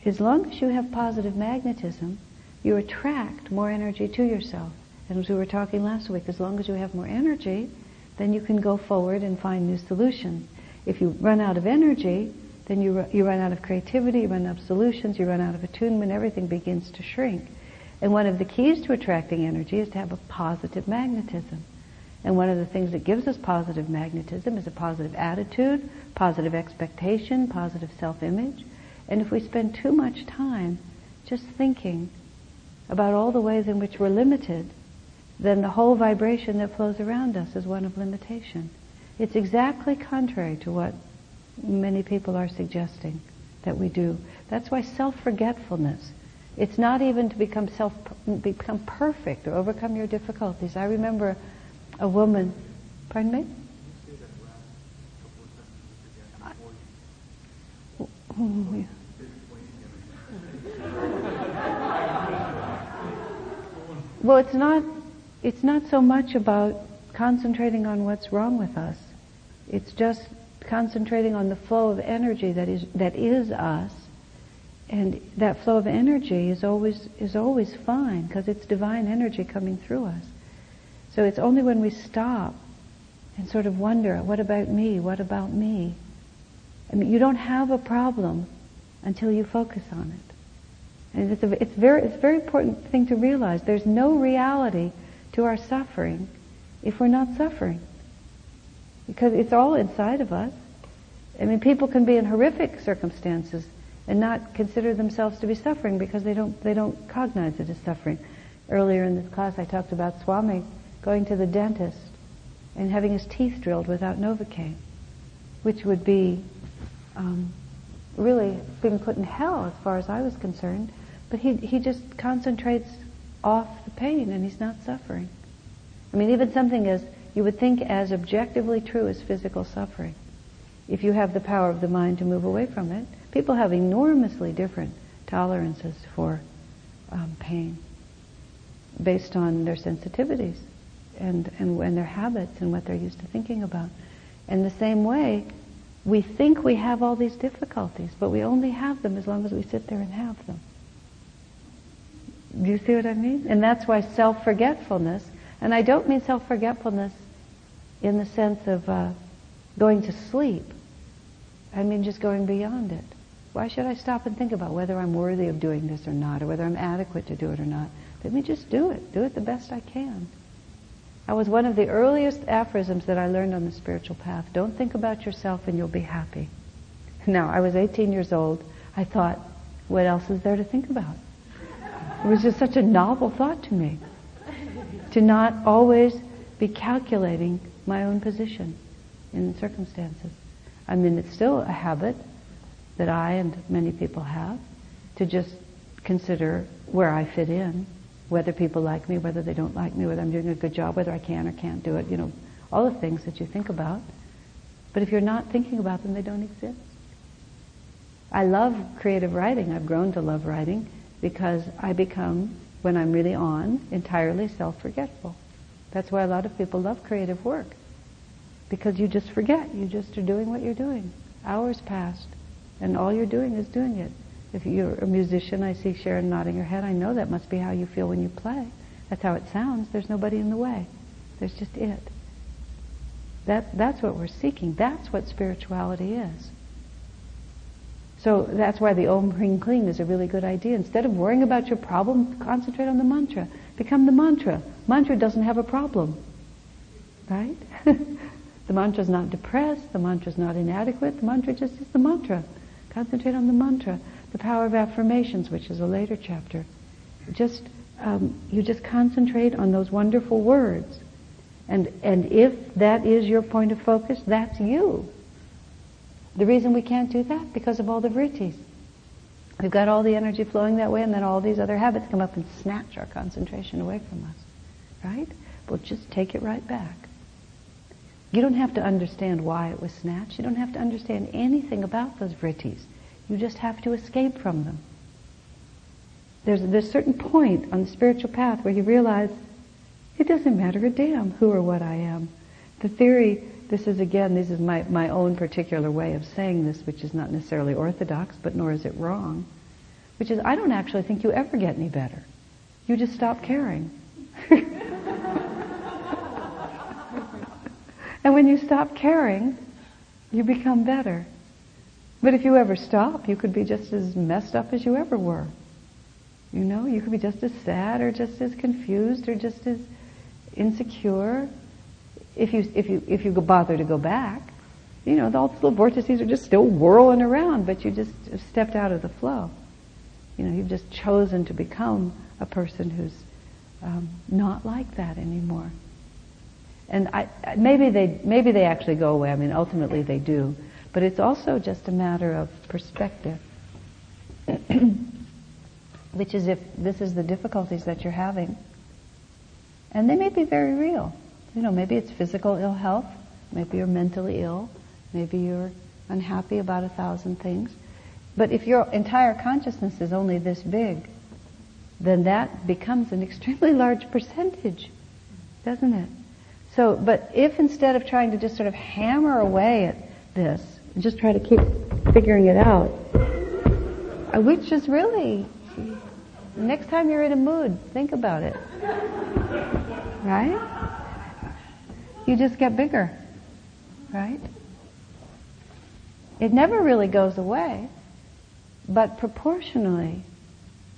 [0.05, 2.19] as long as you have positive magnetism,
[2.63, 4.71] you attract more energy to yourself.
[5.09, 7.69] And as we were talking last week, as long as you have more energy,
[8.17, 10.47] then you can go forward and find new solutions.
[10.85, 12.33] If you run out of energy,
[12.67, 15.55] then you, you run out of creativity, you run out of solutions, you run out
[15.55, 17.47] of attunement, everything begins to shrink.
[18.01, 21.63] And one of the keys to attracting energy is to have a positive magnetism.
[22.23, 26.55] And one of the things that gives us positive magnetism is a positive attitude, positive
[26.55, 28.65] expectation, positive self-image.
[29.07, 30.79] And if we spend too much time
[31.25, 32.09] just thinking
[32.89, 34.69] about all the ways in which we're limited,
[35.39, 38.69] then the whole vibration that flows around us is one of limitation.
[39.19, 40.93] It's exactly contrary to what
[41.61, 43.21] many people are suggesting
[43.63, 44.17] that we do.
[44.49, 46.11] That's why self-forgetfulness,
[46.57, 47.93] it's not even to become self,
[48.41, 50.75] become perfect or overcome your difficulties.
[50.75, 51.35] I remember
[51.99, 52.53] a woman,
[53.09, 53.31] pardon
[58.37, 58.85] me?
[64.25, 64.83] Well, it's not,
[65.43, 66.81] it's not so much about
[67.13, 68.97] concentrating on what's wrong with us.
[69.71, 70.23] It's just
[70.61, 73.91] concentrating on the flow of energy that is, that is us.
[74.89, 79.77] And that flow of energy is always, is always fine because it's divine energy coming
[79.77, 80.23] through us.
[81.13, 82.55] So it's only when we stop
[83.37, 84.99] and sort of wonder, what about me?
[84.99, 85.93] What about me?
[86.91, 88.47] I mean, you don't have a problem
[89.03, 90.24] until you focus on it.
[91.15, 93.61] And it's a, it's very, it's a very important thing to realize.
[93.63, 94.91] There's no reality
[95.33, 96.27] to our suffering
[96.83, 97.79] if we're not suffering.
[99.07, 100.51] Because it's all inside of us.
[101.39, 103.65] I mean, people can be in horrific circumstances
[104.07, 107.77] and not consider themselves to be suffering because they don't, they don't cognize it as
[107.79, 108.19] suffering.
[108.69, 110.63] Earlier in this class I talked about Swami
[111.01, 111.97] going to the dentist
[112.75, 114.75] and having his teeth drilled without Novocaine,
[115.63, 116.43] which would be
[117.15, 117.53] um,
[118.17, 120.91] really being put in hell as far as I was concerned.
[121.39, 122.89] He, he just concentrates
[123.43, 125.29] off the pain and he's not suffering.
[126.13, 130.15] I mean, even something as you would think as objectively true as physical suffering.
[130.87, 133.73] If you have the power of the mind to move away from it, people have
[133.73, 134.93] enormously different
[135.27, 136.39] tolerances for
[137.11, 137.77] um, pain
[139.01, 140.57] based on their sensitivities
[141.19, 143.89] and, and, and their habits and what they're used to thinking about.
[144.47, 145.45] In the same way,
[146.05, 149.51] we think we have all these difficulties, but we only have them as long as
[149.51, 150.59] we sit there and have them.
[152.61, 153.47] Do you see what I mean?
[153.49, 155.25] And that's why self-forgetfulness,
[155.61, 157.11] and I don't mean self-forgetfulness
[158.01, 159.11] in the sense of uh,
[159.77, 160.63] going to sleep.
[161.75, 163.03] I mean just going beyond it.
[163.51, 166.41] Why should I stop and think about whether I'm worthy of doing this or not,
[166.41, 167.89] or whether I'm adequate to do it or not?
[168.23, 169.13] Let me just do it.
[169.13, 170.27] Do it the best I can.
[171.27, 174.45] That was one of the earliest aphorisms that I learned on the spiritual path.
[174.53, 176.49] Don't think about yourself and you'll be happy.
[177.27, 178.63] Now, I was 18 years old.
[178.95, 179.39] I thought,
[179.87, 181.15] what else is there to think about?
[182.23, 183.99] It was just such a novel thought to me.
[185.11, 186.13] To not always
[186.59, 188.77] be calculating my own position
[189.33, 190.31] in circumstances.
[190.87, 192.15] I mean, it's still a habit
[192.97, 194.57] that I and many people have
[195.17, 195.49] to just
[196.03, 197.85] consider where I fit in,
[198.29, 200.95] whether people like me, whether they don't like me, whether I'm doing a good job,
[200.95, 202.31] whether I can or can't do it, you know,
[202.71, 204.01] all the things that you think about.
[204.93, 206.79] But if you're not thinking about them, they don't exist.
[208.31, 209.71] I love creative writing.
[209.71, 210.89] I've grown to love writing
[211.21, 215.35] because I become, when I'm really on, entirely self-forgetful.
[215.91, 217.67] That's why a lot of people love creative work.
[218.69, 219.73] Because you just forget.
[219.73, 221.11] You just are doing what you're doing.
[221.45, 222.27] Hours passed,
[222.81, 224.11] and all you're doing is doing it.
[224.53, 226.83] If you're a musician, I see Sharon nodding her head.
[226.83, 228.67] I know that must be how you feel when you play.
[229.09, 229.89] That's how it sounds.
[229.91, 230.87] There's nobody in the way.
[231.39, 231.99] There's just it.
[233.45, 234.73] That, that's what we're seeking.
[234.73, 236.49] That's what spirituality is.
[238.25, 240.73] So that's why the Om Hring Kling is a really good idea.
[240.73, 243.47] Instead of worrying about your problem, concentrate on the mantra.
[243.77, 244.63] Become the mantra.
[244.87, 246.17] Mantra doesn't have a problem.
[247.29, 247.55] Right?
[247.85, 249.93] the mantra is not depressed.
[249.93, 251.19] The mantra is not inadequate.
[251.19, 252.43] The mantra just is the mantra.
[252.89, 253.99] Concentrate on the mantra.
[254.31, 256.65] The power of affirmations, which is a later chapter.
[257.31, 257.61] Just,
[257.99, 260.97] um, you just concentrate on those wonderful words.
[261.67, 265.07] And, and if that is your point of focus, that's you.
[266.35, 267.53] The reason we can't do that?
[267.53, 268.55] Because of all the vrittis.
[269.61, 272.21] We've got all the energy flowing that way and then all these other habits come
[272.21, 274.35] up and snatch our concentration away from us.
[275.03, 275.29] Right?
[275.69, 276.95] We'll just take it right back.
[278.31, 280.37] You don't have to understand why it was snatched.
[280.37, 282.81] You don't have to understand anything about those vrittis.
[283.29, 284.79] You just have to escape from them.
[286.43, 289.31] There's, there's a certain point on the spiritual path where you realize
[290.17, 292.29] it doesn't matter a damn who or what I am.
[292.81, 296.85] The theory this is again, this is my, my own particular way of saying this,
[296.85, 299.45] which is not necessarily orthodox, but nor is it wrong,
[300.17, 302.23] which is I don't actually think you ever get any better.
[302.87, 303.91] You just stop caring.
[304.49, 304.63] and
[308.33, 309.57] when you stop caring,
[310.31, 311.25] you become better.
[312.21, 315.17] But if you ever stop, you could be just as messed up as you ever
[315.17, 315.47] were.
[316.51, 319.79] You know, you could be just as sad or just as confused or just as
[320.55, 321.49] insecure
[322.35, 324.41] if you, if you, if you bother to go back,
[325.05, 328.11] you know, all the little vortices are just still whirling around, but you just
[328.49, 329.51] stepped out of the flow.
[330.37, 333.13] You know, you've just chosen to become a person who's
[333.81, 335.71] um, not like that anymore.
[336.89, 339.31] And I, maybe they maybe they actually go away.
[339.31, 340.55] I mean, ultimately they do,
[340.91, 343.39] but it's also just a matter of perspective,
[346.13, 348.57] which is if this is the difficulties that you're having,
[349.91, 351.15] and they may be very real.
[351.55, 353.05] You know, maybe it's physical ill health,
[353.53, 354.69] maybe you're mentally ill,
[355.13, 355.71] maybe you're
[356.09, 357.71] unhappy about a thousand things.
[358.35, 361.07] But if your entire consciousness is only this big,
[362.01, 364.91] then that becomes an extremely large percentage,
[365.63, 366.09] doesn't it?
[366.75, 369.95] So, but if instead of trying to just sort of hammer away at
[370.33, 370.61] this,
[370.97, 371.61] just try to keep
[372.13, 372.91] figuring it out,
[374.33, 375.45] uh, which is really,
[376.57, 378.57] next time you're in a mood, think about it.
[380.21, 380.59] Right?
[382.25, 383.11] You just get bigger.
[384.13, 384.39] Right?
[386.39, 387.87] It never really goes away,
[388.89, 390.23] but proportionally,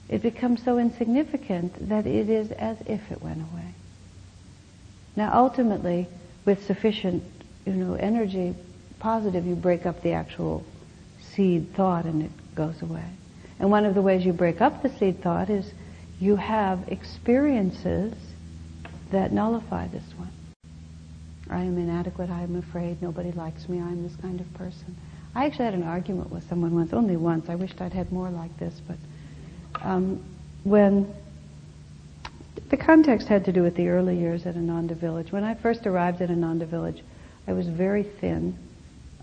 [0.09, 3.73] it becomes so insignificant that it is as if it went away.
[5.15, 6.07] Now ultimately,
[6.45, 7.23] with sufficient,
[7.65, 8.55] you know, energy,
[8.99, 10.63] positive, you break up the actual
[11.19, 13.05] seed thought and it goes away.
[13.59, 15.71] And one of the ways you break up the seed thought is
[16.19, 18.13] you have experiences
[19.11, 20.32] that nullify this one.
[21.50, 24.95] I am inadequate, I am afraid, nobody likes me, I am this kind of person.
[25.36, 27.50] I actually had an argument with someone once, only once.
[27.50, 28.98] I wished I'd had more like this, but
[29.82, 30.24] um,
[30.64, 31.14] when
[32.70, 35.32] the context had to do with the early years at Ananda Village.
[35.32, 37.02] When I first arrived at Ananda Village,
[37.48, 38.58] I was very thin.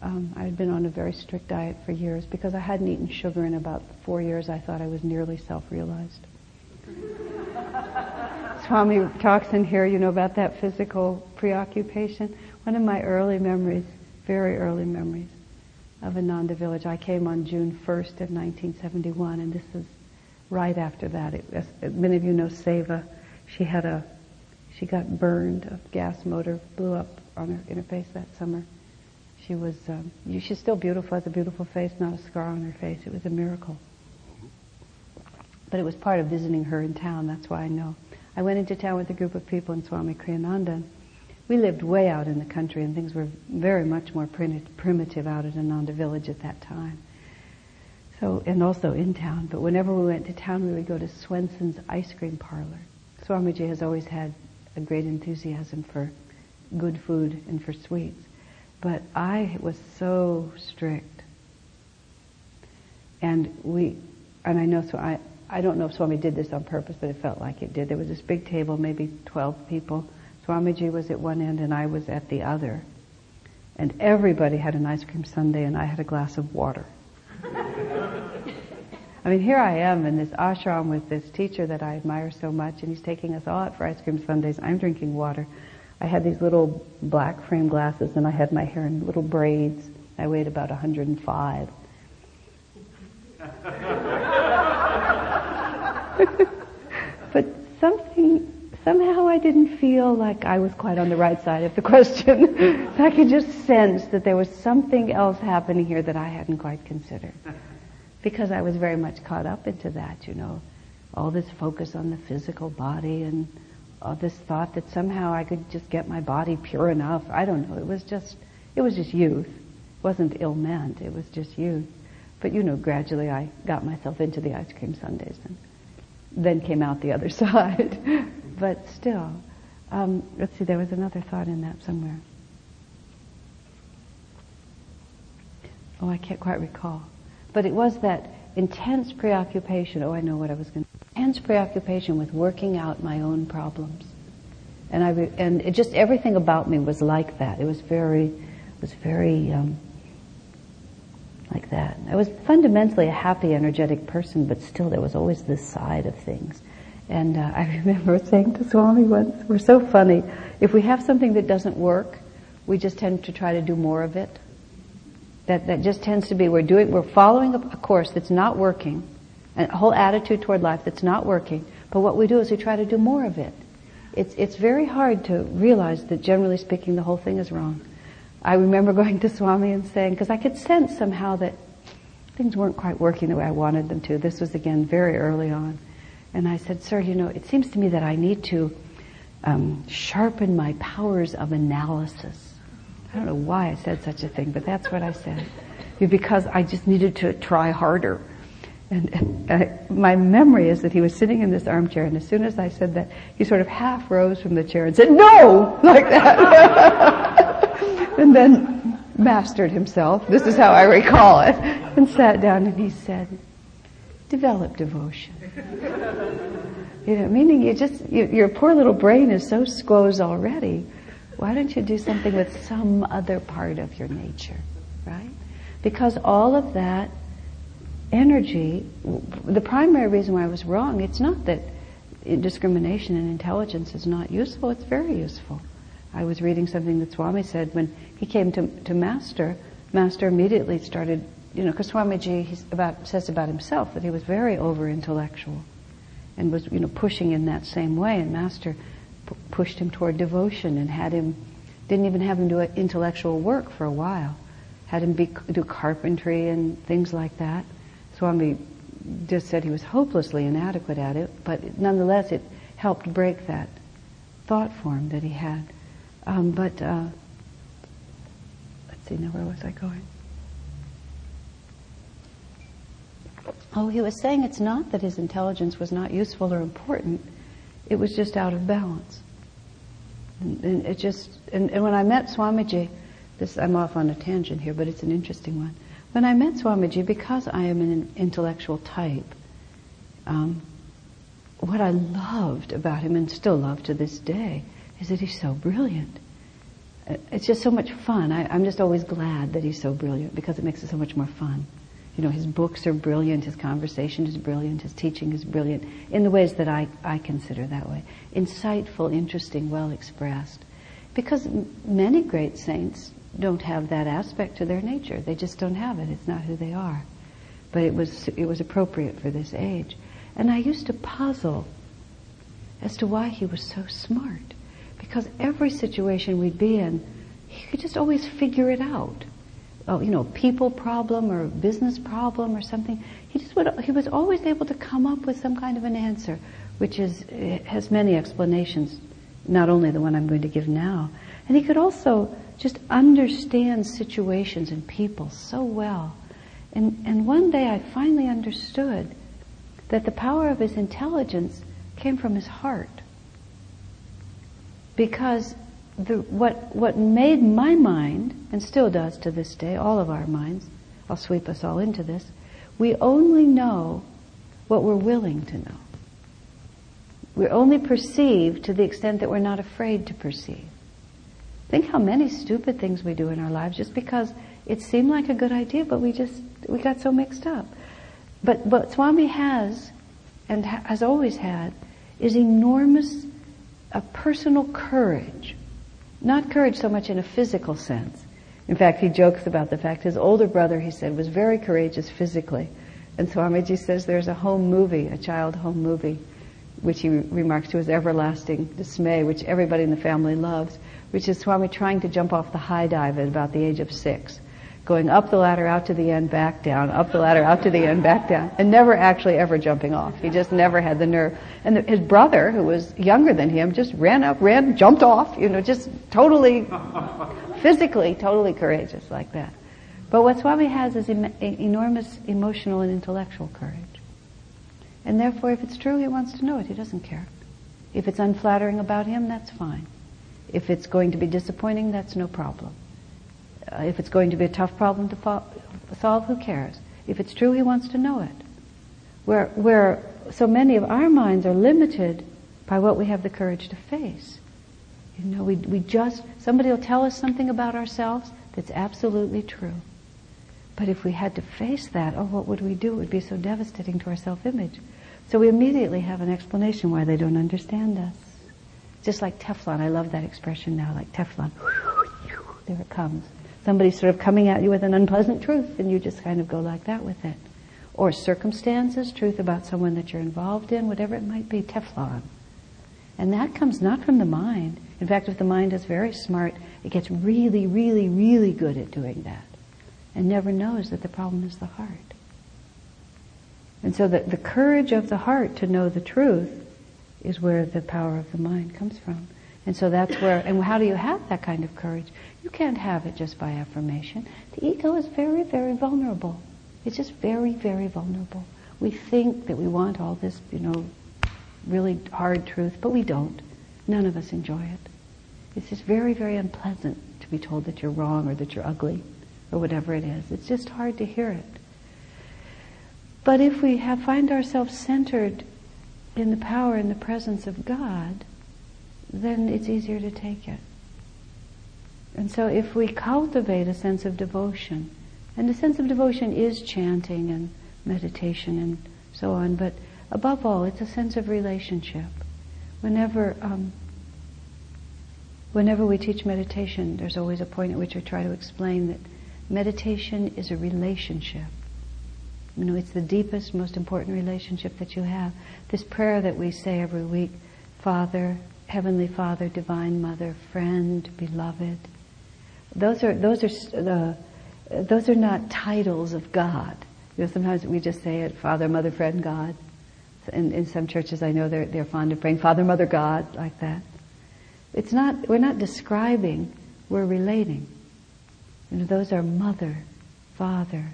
[0.01, 3.09] Um, I had been on a very strict diet for years because I hadn't eaten
[3.09, 4.49] sugar in about four years.
[4.49, 6.27] I thought I was nearly self-realized.
[8.66, 12.34] Swami talks in here, you know, about that physical preoccupation.
[12.62, 13.84] One of my early memories,
[14.26, 15.28] very early memories
[16.02, 19.84] of Ananda Village, I came on June 1st of 1971, and this is
[20.48, 21.34] right after that.
[21.34, 23.04] It, as many of you know Seva.
[23.46, 24.02] She had a,
[24.78, 25.64] she got burned.
[25.66, 28.64] A gas motor blew up on her in her face that summer.
[29.46, 30.10] She was, um,
[30.40, 31.18] she's still beautiful.
[31.18, 33.00] Has a beautiful face, not a scar on her face.
[33.04, 33.76] It was a miracle.
[35.70, 37.26] But it was part of visiting her in town.
[37.26, 37.94] That's why I know.
[38.37, 40.82] I went into town with a group of people in Swami Kriyananda.
[41.47, 45.45] We lived way out in the country, and things were very much more primitive out
[45.45, 46.99] at Ananda Village at that time.
[48.18, 49.47] So, and also in town.
[49.47, 52.78] But whenever we went to town, we would go to Swensen's ice cream parlor.
[53.26, 54.35] Swamiji has always had
[54.76, 56.11] a great enthusiasm for
[56.76, 58.20] good food and for sweets.
[58.80, 61.22] But I was so strict.
[63.22, 63.97] And we,
[64.45, 65.18] and I know, so I,
[65.55, 67.88] I don't know if Swami did this on purpose, but it felt like it did.
[67.88, 70.05] There was this big table, maybe 12 people.
[70.44, 72.82] Swamiji was at one end and I was at the other.
[73.76, 76.84] And everybody had an ice cream sundae and I had a glass of water.
[77.44, 82.50] I mean, here I am in this ashram with this teacher that I admire so
[82.50, 84.59] much, and he's taking us all out for ice cream sundaes.
[84.61, 85.46] I'm drinking water.
[86.00, 89.88] I had these little black frame glasses, and I had my hair in little braids.
[90.18, 91.68] I weighed about 105.
[97.32, 97.46] but
[97.80, 101.82] something, somehow I didn't feel like I was quite on the right side of the
[101.82, 102.58] question.
[102.98, 106.84] I could just sense that there was something else happening here that I hadn't quite
[106.84, 107.34] considered
[108.22, 110.60] because I was very much caught up into that, you know,
[111.12, 113.46] all this focus on the physical body and
[114.02, 117.22] all this thought that somehow I could just get my body pure enough.
[117.30, 117.78] I don't know.
[117.78, 118.36] It was just,
[118.76, 119.46] it was just youth.
[119.46, 121.00] It wasn't ill meant.
[121.00, 121.86] It was just youth.
[122.40, 125.56] But you know, gradually I got myself into the ice cream sundaes and
[126.37, 127.99] then came out the other side.
[128.59, 129.32] but still,
[129.91, 132.18] um, let's see, there was another thought in that somewhere.
[136.01, 137.03] Oh, I can't quite recall.
[137.53, 140.03] But it was that intense preoccupation.
[140.03, 140.91] Oh, I know what I was going to.
[141.16, 144.05] Intense preoccupation with working out my own problems,
[144.91, 147.61] and I re, and it just everything about me was like that.
[147.61, 149.78] It was very, it was very um,
[151.55, 151.96] like that.
[152.11, 156.16] I was fundamentally a happy, energetic person, but still there was always this side of
[156.16, 156.61] things.
[157.09, 160.22] And uh, I remember saying to Swami once, "We're so funny.
[160.61, 162.18] If we have something that doesn't work,
[162.66, 164.38] we just tend to try to do more of it."
[165.46, 168.57] That, that just tends to be we're doing, we're following a, a course that's not
[168.57, 169.07] working,
[169.57, 172.76] a whole attitude toward life that's not working, but what we do is we try
[172.76, 173.52] to do more of it.
[174.14, 177.82] It's, it's very hard to realize that generally speaking the whole thing is wrong.
[178.45, 181.55] I remember going to Swami and saying, because I could sense somehow that
[182.36, 184.18] things weren't quite working the way I wanted them to.
[184.18, 185.78] This was again very early on.
[186.34, 188.76] And I said, sir, you know, it seems to me that I need to
[189.45, 192.55] um, sharpen my powers of analysis.
[193.12, 195.47] I don't know why I said such a thing, but that's what I said.
[196.01, 198.20] Because I just needed to try harder.
[198.90, 202.45] And uh, my memory is that he was sitting in this armchair, and as soon
[202.45, 205.80] as I said that, he sort of half rose from the chair and said, "No!"
[205.82, 207.24] like that,
[208.18, 210.26] and then mastered himself.
[210.28, 213.28] This is how I recall it, and sat down and he said,
[214.28, 215.34] "Develop devotion."
[217.06, 220.86] You know, meaning you just you, your poor little brain is so squoze already.
[221.36, 224.56] Why don't you do something with some other part of your nature,
[225.04, 225.30] right?
[225.82, 227.10] Because all of that
[228.10, 228.86] energy,
[229.44, 231.60] the primary reason why I was wrong, it's not that
[232.40, 235.60] discrimination and intelligence is not useful, it's very useful.
[236.14, 239.56] I was reading something that Swami said when he came to, to Master,
[239.92, 244.22] Master immediately started, you know, because Swamiji he's about, says about himself that he was
[244.22, 245.62] very over intellectual
[246.36, 248.74] and was, you know, pushing in that same way, and Master
[249.26, 251.36] p- pushed him toward devotion and had him,
[251.88, 254.36] didn't even have him do intellectual work for a while,
[254.86, 257.64] had him be, do carpentry and things like that.
[258.16, 258.56] Swami
[259.26, 262.42] just said he was hopelessly inadequate at it, but nonetheless it
[262.76, 263.68] helped break that
[264.46, 265.64] thought form that he had.
[266.27, 267.05] Um, but uh,
[268.89, 270.03] let's see, now where was I going?
[273.77, 277.20] Oh, he was saying it's not that his intelligence was not useful or important;
[277.89, 279.20] it was just out of balance.
[280.41, 282.89] And, and it just, and, and when I met Swamiji,
[283.39, 285.75] this I'm off on a tangent here, but it's an interesting one.
[286.12, 289.35] When I met Swamiji, because I am an intellectual type,
[290.27, 290.62] um,
[291.59, 294.62] what I loved about him and still love to this day
[295.05, 296.18] is that he's so brilliant.
[297.07, 298.32] Uh, it's just so much fun.
[298.32, 301.14] I, I'm just always glad that he's so brilliant because it makes it so much
[301.14, 301.66] more fun.
[302.16, 306.22] You know, his books are brilliant, his conversation is brilliant, his teaching is brilliant in
[306.22, 308.02] the ways that I, I consider that way.
[308.34, 310.64] Insightful, interesting, well expressed.
[311.12, 311.46] Because
[311.84, 315.20] many great saints don't have that aspect to their nature.
[315.20, 316.09] They just don't have it.
[316.09, 317.02] It's not who they are.
[317.72, 319.98] But it was, it was appropriate for this age.
[320.34, 321.66] And I used to puzzle
[322.80, 324.53] as to why he was so smart.
[325.07, 327.05] Because every situation we'd be in,
[327.46, 329.24] he could just always figure it out.
[329.86, 333.05] Oh, you know, people problem or business problem or something.
[333.28, 335.94] He just would, he was always able to come up with some kind of an
[335.94, 336.38] answer,
[336.78, 338.98] which is, eh, has many explanations,
[339.46, 341.11] not only the one I'm going to give now.
[341.48, 346.16] And he could also just understand situations and people so well.
[346.72, 349.14] And, and one day I finally understood
[349.88, 351.62] that the power of his intelligence
[351.96, 352.93] came from his heart.
[354.97, 355.55] Because
[355.99, 360.26] the, what, what made my mind, and still does to this day, all of our
[360.26, 360.66] minds,
[361.09, 362.24] I'll sweep us all into this,
[362.78, 364.03] we only know
[364.68, 365.76] what we're willing to know.
[367.36, 370.64] We only perceive to the extent that we're not afraid to perceive.
[371.68, 374.32] Think how many stupid things we do in our lives just because
[374.66, 377.66] it seemed like a good idea, but we just, we got so mixed up.
[378.42, 379.90] But what Swami has,
[380.49, 381.72] and ha- has always had,
[382.20, 383.26] is enormous
[383.95, 385.55] a personal courage.
[386.20, 388.24] Not courage so much in a physical sense.
[388.66, 392.11] In fact, he jokes about the fact his older brother, he said, was very courageous
[392.11, 392.68] physically.
[393.16, 396.18] And Swamiji says there's a home movie, a child home movie,
[396.82, 400.76] which he remarks to his everlasting dismay, which everybody in the family loves,
[401.12, 403.92] which is Swami trying to jump off the high dive at about the age of
[403.92, 404.40] six,
[404.85, 407.70] going up the ladder, out to the end, back down, up the ladder, out to
[407.70, 410.14] the end, back down, and never actually ever jumping off.
[410.20, 411.39] He just never had the nerve.
[411.64, 415.39] And the, his brother, who was younger than him, just ran up, ran, jumped off,
[415.39, 416.66] you know, just totally,
[417.62, 419.55] physically, totally courageous like that.
[420.11, 423.78] But what Swami has is em- enormous emotional and intellectual courage.
[425.07, 426.66] And therefore, if it's true, he wants to know it.
[426.66, 427.26] He doesn't care.
[427.95, 429.87] If it's unflattering about him, that's fine.
[430.53, 432.74] If it's going to be disappointing, that's no problem.
[433.70, 435.42] Uh, if it's going to be a tough problem to fo-
[436.00, 436.76] solve, who cares?
[437.06, 438.44] If it's true, he wants to know it.
[439.24, 442.24] Where, where so many of our minds are limited
[442.66, 444.38] by what we have the courage to face.
[445.18, 449.74] You know, we, we just, somebody will tell us something about ourselves that's absolutely true.
[450.76, 452.94] But if we had to face that, oh, what would we do?
[452.94, 454.80] It would be so devastating to our self-image.
[455.30, 458.14] So we immediately have an explanation why they don't understand us.
[459.04, 459.80] Just like Teflon.
[459.80, 461.50] I love that expression now, like Teflon.
[462.66, 463.26] There it comes.
[463.64, 466.48] Somebody's sort of coming at you with an unpleasant truth, and you just kind of
[466.48, 467.36] go like that with it.
[467.94, 472.22] Or circumstances, truth about someone that you're involved in, whatever it might be, Teflon.
[473.16, 474.78] And that comes not from the mind.
[475.00, 478.90] In fact, if the mind is very smart, it gets really, really, really good at
[478.90, 479.44] doing that
[480.14, 481.88] and never knows that the problem is the heart.
[483.82, 486.64] And so the, the courage of the heart to know the truth
[487.22, 489.28] is where the power of the mind comes from.
[489.66, 492.06] And so that's where, and how do you have that kind of courage?
[492.45, 494.28] You can't have it just by affirmation.
[494.53, 496.42] The ego is very, very vulnerable.
[496.84, 498.45] It's just very, very vulnerable.
[498.80, 500.84] We think that we want all this, you know,
[501.66, 503.40] really hard truth, but we don't.
[503.86, 504.90] None of us enjoy it.
[505.57, 509.03] It's just very, very unpleasant to be told that you're wrong or that you're ugly
[509.51, 510.30] or whatever it is.
[510.30, 511.59] It's just hard to hear it.
[513.24, 515.45] But if we have, find ourselves centered
[516.14, 518.26] in the power and the presence of God,
[519.11, 520.61] then it's easier to take it.
[522.14, 524.90] And so if we cultivate a sense of devotion,
[525.36, 527.50] and a sense of devotion is chanting and
[527.84, 528.78] meditation and
[529.12, 529.72] so on, but
[530.10, 532.06] above all, it's a sense of relationship.
[532.80, 533.72] Whenever, um,
[535.52, 539.00] whenever we teach meditation, there's always a point at which I try to explain that
[539.50, 541.46] meditation is a relationship.
[542.56, 545.32] You know, it's the deepest, most important relationship that you have.
[545.70, 547.32] This prayer that we say every week,
[547.80, 548.36] Father,
[548.66, 551.78] Heavenly Father, Divine Mother, Friend, Beloved.
[552.77, 553.49] Those are those are
[553.83, 554.16] the
[554.70, 556.77] those are not titles of God.
[557.16, 559.55] You know, sometimes we just say it, Father, Mother, Friend, God.
[560.33, 563.59] In, in some churches, I know they're they're fond of praying Father, Mother, God, like
[563.61, 563.83] that.
[564.72, 565.29] It's not.
[565.29, 566.53] We're not describing.
[566.89, 567.68] We're relating.
[568.70, 569.77] You know, those are Mother,
[570.37, 570.85] Father,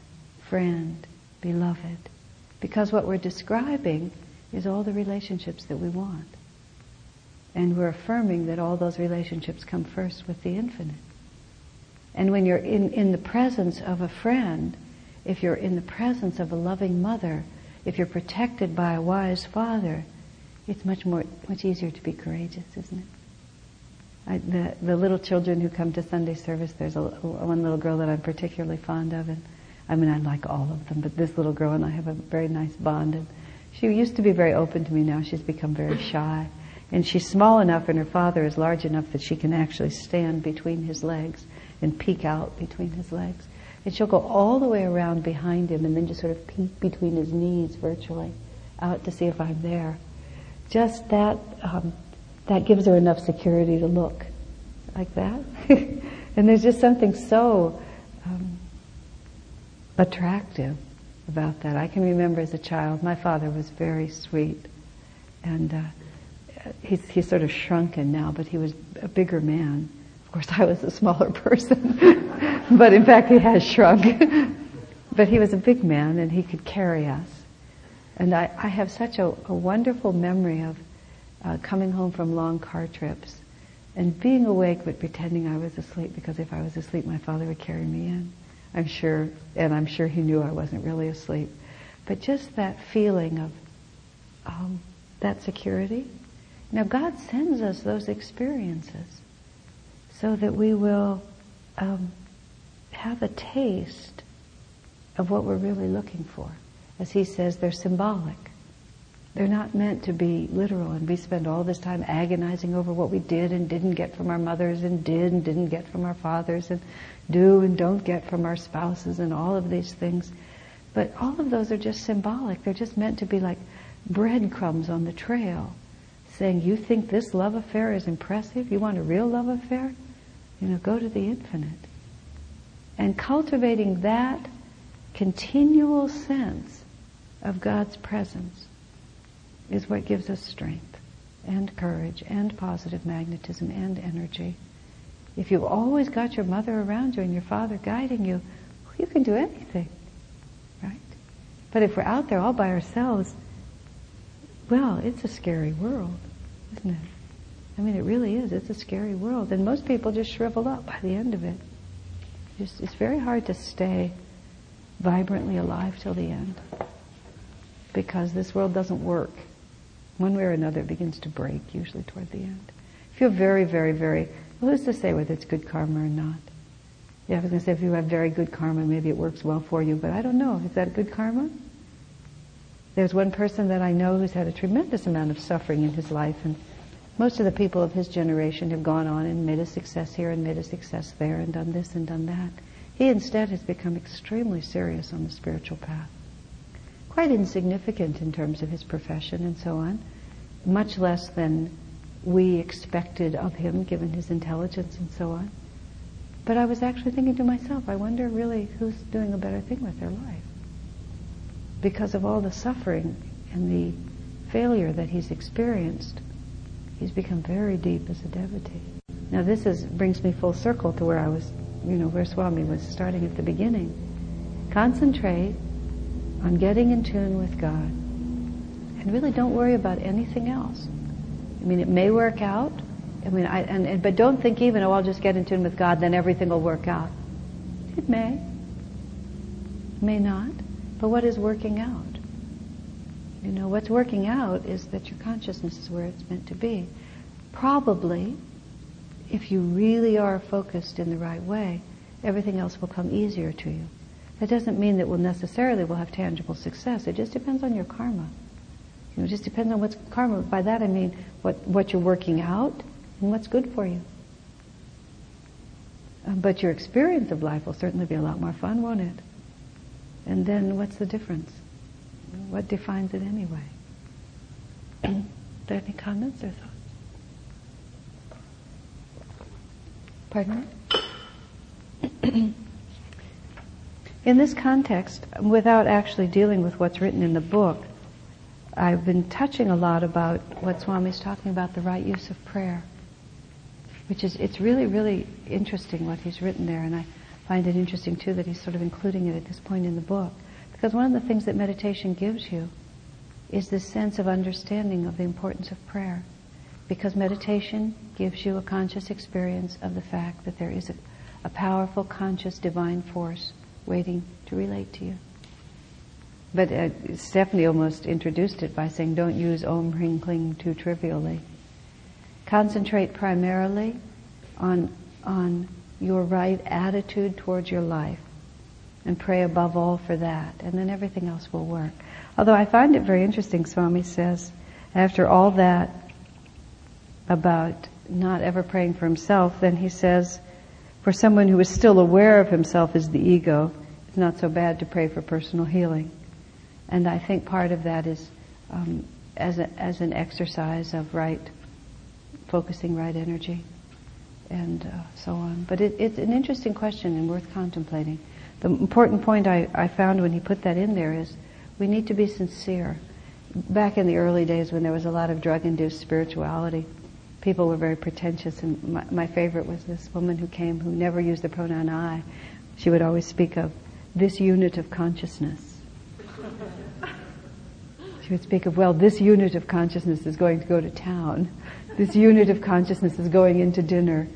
[0.48, 1.06] Friend,
[1.40, 2.10] Beloved,
[2.60, 4.10] because what we're describing
[4.52, 6.26] is all the relationships that we want.
[7.54, 10.96] And we're affirming that all those relationships come first with the infinite.
[12.14, 14.76] And when you're in, in the presence of a friend,
[15.24, 17.44] if you're in the presence of a loving mother,
[17.84, 20.04] if you're protected by a wise father,
[20.66, 23.04] it's much more, much easier to be courageous, isn't it?
[24.26, 27.98] I, the, the little children who come to Sunday service, there's a, one little girl
[27.98, 29.42] that I'm particularly fond of, and
[29.88, 32.12] I mean, I like all of them, but this little girl and I have a
[32.12, 33.26] very nice bond, and
[33.72, 36.48] she used to be very open to me, now she's become very shy.
[36.92, 40.42] And she's small enough and her father is large enough that she can actually stand
[40.42, 41.44] between his legs
[41.82, 43.46] and peek out between his legs.
[43.84, 46.78] And she'll go all the way around behind him and then just sort of peek
[46.80, 48.32] between his knees virtually
[48.80, 49.98] out to see if I'm there.
[50.68, 51.92] Just that, um,
[52.46, 54.26] that gives her enough security to look
[54.94, 55.40] like that.
[55.68, 57.80] and there's just something so
[58.26, 58.58] um,
[59.98, 60.76] attractive
[61.28, 61.76] about that.
[61.76, 64.66] I can remember as a child, my father was very sweet
[65.42, 65.80] and uh,
[66.82, 69.88] he's, he's sort of shrunken now, but he was a bigger man.
[70.30, 71.98] Of course, I was a smaller person,
[72.70, 74.22] but in fact, he has shrunk.
[75.16, 77.26] but he was a big man, and he could carry us.
[78.16, 80.76] And I, I have such a, a wonderful memory of
[81.44, 83.38] uh, coming home from long car trips
[83.96, 87.46] and being awake but pretending I was asleep because if I was asleep, my father
[87.46, 88.32] would carry me in.
[88.72, 91.48] I'm sure, and I'm sure he knew I wasn't really asleep.
[92.06, 93.50] But just that feeling of
[94.46, 94.80] um,
[95.18, 96.06] that security
[96.72, 99.19] now, God sends us those experiences
[100.20, 101.22] so that we will
[101.78, 102.12] um,
[102.92, 104.22] have a taste
[105.16, 106.50] of what we're really looking for.
[106.98, 108.36] As He says, they're symbolic.
[109.34, 113.10] They're not meant to be literal, and we spend all this time agonizing over what
[113.10, 116.14] we did and didn't get from our mothers, and did and didn't get from our
[116.14, 116.80] fathers, and
[117.30, 120.32] do and don't get from our spouses, and all of these things.
[120.92, 122.62] But all of those are just symbolic.
[122.64, 123.58] They're just meant to be like
[124.08, 125.72] breadcrumbs on the trail
[126.36, 128.72] saying, You think this love affair is impressive?
[128.72, 129.94] You want a real love affair?
[130.60, 131.78] You know, go to the infinite.
[132.98, 134.40] And cultivating that
[135.14, 136.84] continual sense
[137.42, 138.66] of God's presence
[139.70, 140.98] is what gives us strength
[141.46, 144.56] and courage and positive magnetism and energy.
[145.36, 148.42] If you've always got your mother around you and your father guiding you,
[148.98, 149.88] you can do anything,
[150.82, 151.00] right?
[151.72, 153.32] But if we're out there all by ourselves,
[154.68, 156.18] well, it's a scary world
[156.76, 157.19] isn't it?
[157.80, 158.52] I mean, it really is.
[158.52, 159.52] It's a scary world.
[159.52, 161.56] And most people just shrivel up by the end of it.
[162.58, 164.12] It's, it's very hard to stay
[164.98, 166.56] vibrantly alive till the end
[167.94, 169.30] because this world doesn't work.
[170.18, 172.70] One way or another, it begins to break, usually toward the end.
[173.14, 174.28] If you're very, very, very,
[174.60, 176.36] well, who's to say whether it's good karma or not?
[177.28, 179.42] Yeah, I was going to say if you have very good karma, maybe it works
[179.42, 180.60] well for you, but I don't know.
[180.66, 181.48] Is that good karma?
[182.94, 186.10] There's one person that I know who's had a tremendous amount of suffering in his
[186.10, 186.56] life, and
[187.20, 190.30] most of the people of his generation have gone on and made a success here
[190.30, 192.50] and made a success there and done this and done that.
[192.94, 196.08] He instead has become extremely serious on the spiritual path.
[197.10, 200.02] Quite insignificant in terms of his profession and so on,
[200.64, 201.70] much less than
[202.24, 205.50] we expected of him given his intelligence and so on.
[206.46, 209.82] But I was actually thinking to myself, I wonder really who's doing a better thing
[209.82, 210.42] with their life
[211.82, 213.14] because of all the suffering
[213.52, 216.18] and the failure that he's experienced,
[217.00, 218.82] he's become very deep as a devotee.
[219.30, 221.50] Now this is brings me full circle to where I was,
[221.84, 223.90] you know, where Swami was starting at the beginning.
[224.70, 225.56] Concentrate
[226.44, 227.90] on getting in tune with God.
[229.00, 230.86] And really don't worry about anything else.
[231.60, 232.72] I mean, it may work out.
[233.24, 235.62] I mean, I, and, and, but don't think even, oh, I'll just get in tune
[235.62, 237.10] with God, then everything will work out.
[237.96, 238.40] It may.
[240.00, 240.52] May not.
[240.98, 242.09] But what is working out?
[243.42, 246.86] You know, what's working out is that your consciousness is where it's meant to be.
[247.52, 248.36] Probably,
[249.30, 251.80] if you really are focused in the right way,
[252.22, 253.84] everything else will come easier to you.
[254.40, 257.06] That doesn't mean that we'll necessarily will have tangible success.
[257.06, 258.28] It just depends on your karma.
[259.16, 260.42] You know, it just depends on what's karma.
[260.42, 262.82] By that I mean what, what you're working out
[263.20, 264.00] and what's good for you.
[266.26, 269.22] Um, but your experience of life will certainly be a lot more fun, won't it?
[270.26, 271.50] And then what's the difference?
[272.50, 273.64] What defines it anyway?
[275.70, 276.66] there any comments or thoughts?
[280.30, 280.68] Pardon
[282.22, 282.54] me?
[284.24, 287.84] in this context, without actually dealing with what's written in the book,
[288.74, 292.82] I've been touching a lot about what Swami's talking about, the right use of prayer.
[294.08, 297.06] Which is, it's really, really interesting what he's written there, and I
[297.46, 300.00] find it interesting too that he's sort of including it at this point in the
[300.00, 300.32] book.
[300.80, 302.70] Because one of the things that meditation gives you
[303.50, 306.22] is this sense of understanding of the importance of prayer.
[306.88, 310.94] Because meditation gives you a conscious experience of the fact that there is a,
[311.44, 313.52] a powerful, conscious, divine force
[313.84, 315.18] waiting to relate to you.
[316.54, 321.40] But uh, Stephanie almost introduced it by saying, don't use Om Hring Kling too trivially.
[322.46, 323.96] Concentrate primarily
[324.56, 325.68] on, on
[326.00, 328.18] your right attitude towards your life
[329.10, 331.90] and pray above all for that, and then everything else will work.
[332.38, 334.52] Although I find it very interesting, Swami says,
[334.94, 335.90] after all that
[337.28, 340.38] about not ever praying for himself, then he says,
[341.02, 343.72] for someone who is still aware of himself as the ego,
[344.06, 346.12] it's not so bad to pray for personal healing.
[346.88, 348.30] And I think part of that is
[348.70, 349.04] um,
[349.36, 351.50] as, a, as an exercise of right,
[352.46, 353.64] focusing right energy
[354.50, 355.64] and uh, so on.
[355.68, 358.18] But it, it's an interesting question and worth contemplating.
[358.60, 361.34] The important point I, I found when he put that in there is
[361.78, 362.98] we need to be sincere.
[363.54, 366.84] Back in the early days when there was a lot of drug-induced spirituality,
[367.40, 371.20] people were very pretentious and my, my favorite was this woman who came who never
[371.20, 372.22] used the pronoun I.
[372.76, 373.72] She would always speak of
[374.14, 375.78] this unit of consciousness.
[378.22, 381.50] She would speak of, well, this unit of consciousness is going to go to town.
[381.96, 384.28] This unit of consciousness is going into dinner.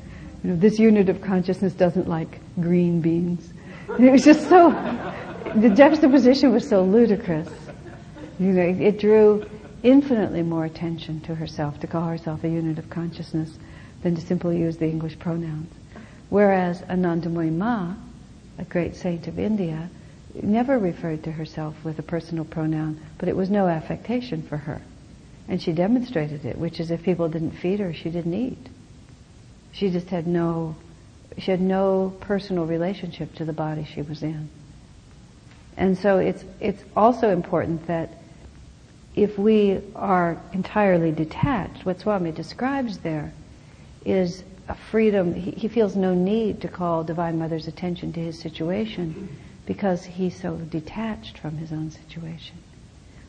[0.45, 3.51] You know, this unit of consciousness doesn't like green beans.
[3.97, 4.69] It was just so,
[5.55, 7.49] the juxtaposition was so ludicrous.
[8.37, 9.43] You know, it drew
[9.81, 13.57] infinitely more attention to herself to call herself a unit of consciousness
[14.03, 15.73] than to simply use the English pronouns.
[16.29, 17.95] Whereas Anandamayi Ma,
[18.59, 19.89] a great saint of India,
[20.43, 24.79] never referred to herself with a personal pronoun, but it was no affectation for her.
[25.47, 28.69] And she demonstrated it, which is if people didn't feed her, she didn't eat.
[29.75, 30.75] She just had no
[31.37, 34.49] she had no personal relationship to the body she was in.
[35.77, 38.09] And so it's, it's also important that
[39.15, 43.33] if we are entirely detached, what Swami describes there
[44.05, 45.33] is a freedom.
[45.33, 49.29] He, he feels no need to call Divine Mother's attention to his situation
[49.65, 52.57] because he's so detached from his own situation.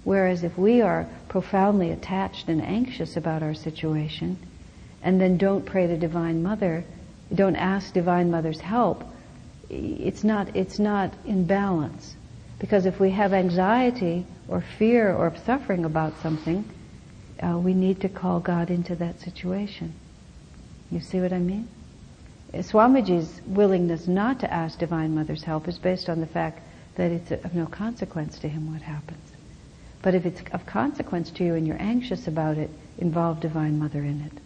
[0.05, 4.39] Whereas if we are profoundly attached and anxious about our situation
[5.07, 6.85] and then don't pray to Divine Mother,
[7.33, 9.05] don't ask Divine Mother's help,
[9.71, 12.17] it's not, it's not in balance.
[12.59, 16.65] Because if we have anxiety or fear or suffering about something,
[17.41, 19.95] uh, we need to call God into that situation.
[20.91, 21.69] You see what I mean?
[22.53, 26.59] Swamiji's willingness not to ask Divine Mother's help is based on the fact
[26.97, 29.31] that it's of no consequence to him what happens.
[30.03, 34.01] But if it's of consequence to you and you're anxious about it, involve Divine Mother
[34.01, 34.43] in it.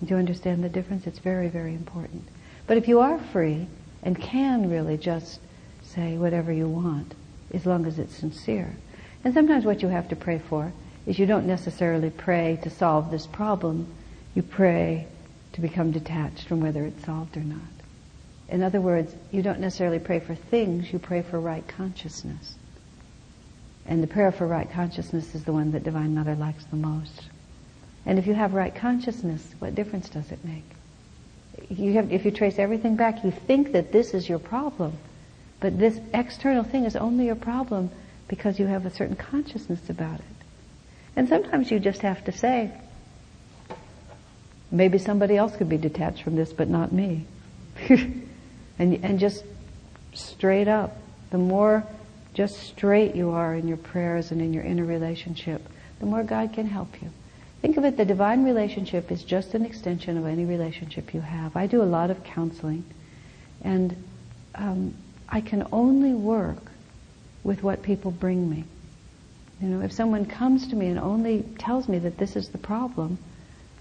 [0.00, 1.06] Do you understand the difference?
[1.06, 2.24] It's very, very important.
[2.66, 3.66] But if you are free
[4.02, 5.40] and can really just
[5.82, 7.14] say whatever you want,
[7.54, 8.76] as long as it's sincere.
[9.24, 10.72] And sometimes what you have to pray for
[11.06, 13.86] is you don't necessarily pray to solve this problem.
[14.34, 15.06] You pray
[15.52, 17.58] to become detached from whether it's solved or not.
[18.48, 22.56] In other words, you don't necessarily pray for things, you pray for right consciousness.
[23.86, 27.28] And the prayer for right consciousness is the one that Divine Mother likes the most.
[28.06, 30.64] And if you have right consciousness, what difference does it make?
[31.68, 34.96] You have, if you trace everything back, you think that this is your problem.
[35.58, 37.90] But this external thing is only your problem
[38.28, 40.24] because you have a certain consciousness about it.
[41.16, 42.70] And sometimes you just have to say,
[44.70, 47.24] maybe somebody else could be detached from this, but not me.
[47.88, 48.24] and,
[48.78, 49.44] and just
[50.14, 50.96] straight up.
[51.30, 51.84] The more
[52.34, 55.66] just straight you are in your prayers and in your inner relationship,
[55.98, 57.10] the more God can help you.
[57.66, 61.56] Think of it, the divine relationship is just an extension of any relationship you have.
[61.56, 62.84] I do a lot of counseling,
[63.60, 64.04] and
[64.54, 64.94] um,
[65.28, 66.62] I can only work
[67.42, 68.62] with what people bring me.
[69.60, 72.58] You know, if someone comes to me and only tells me that this is the
[72.58, 73.18] problem,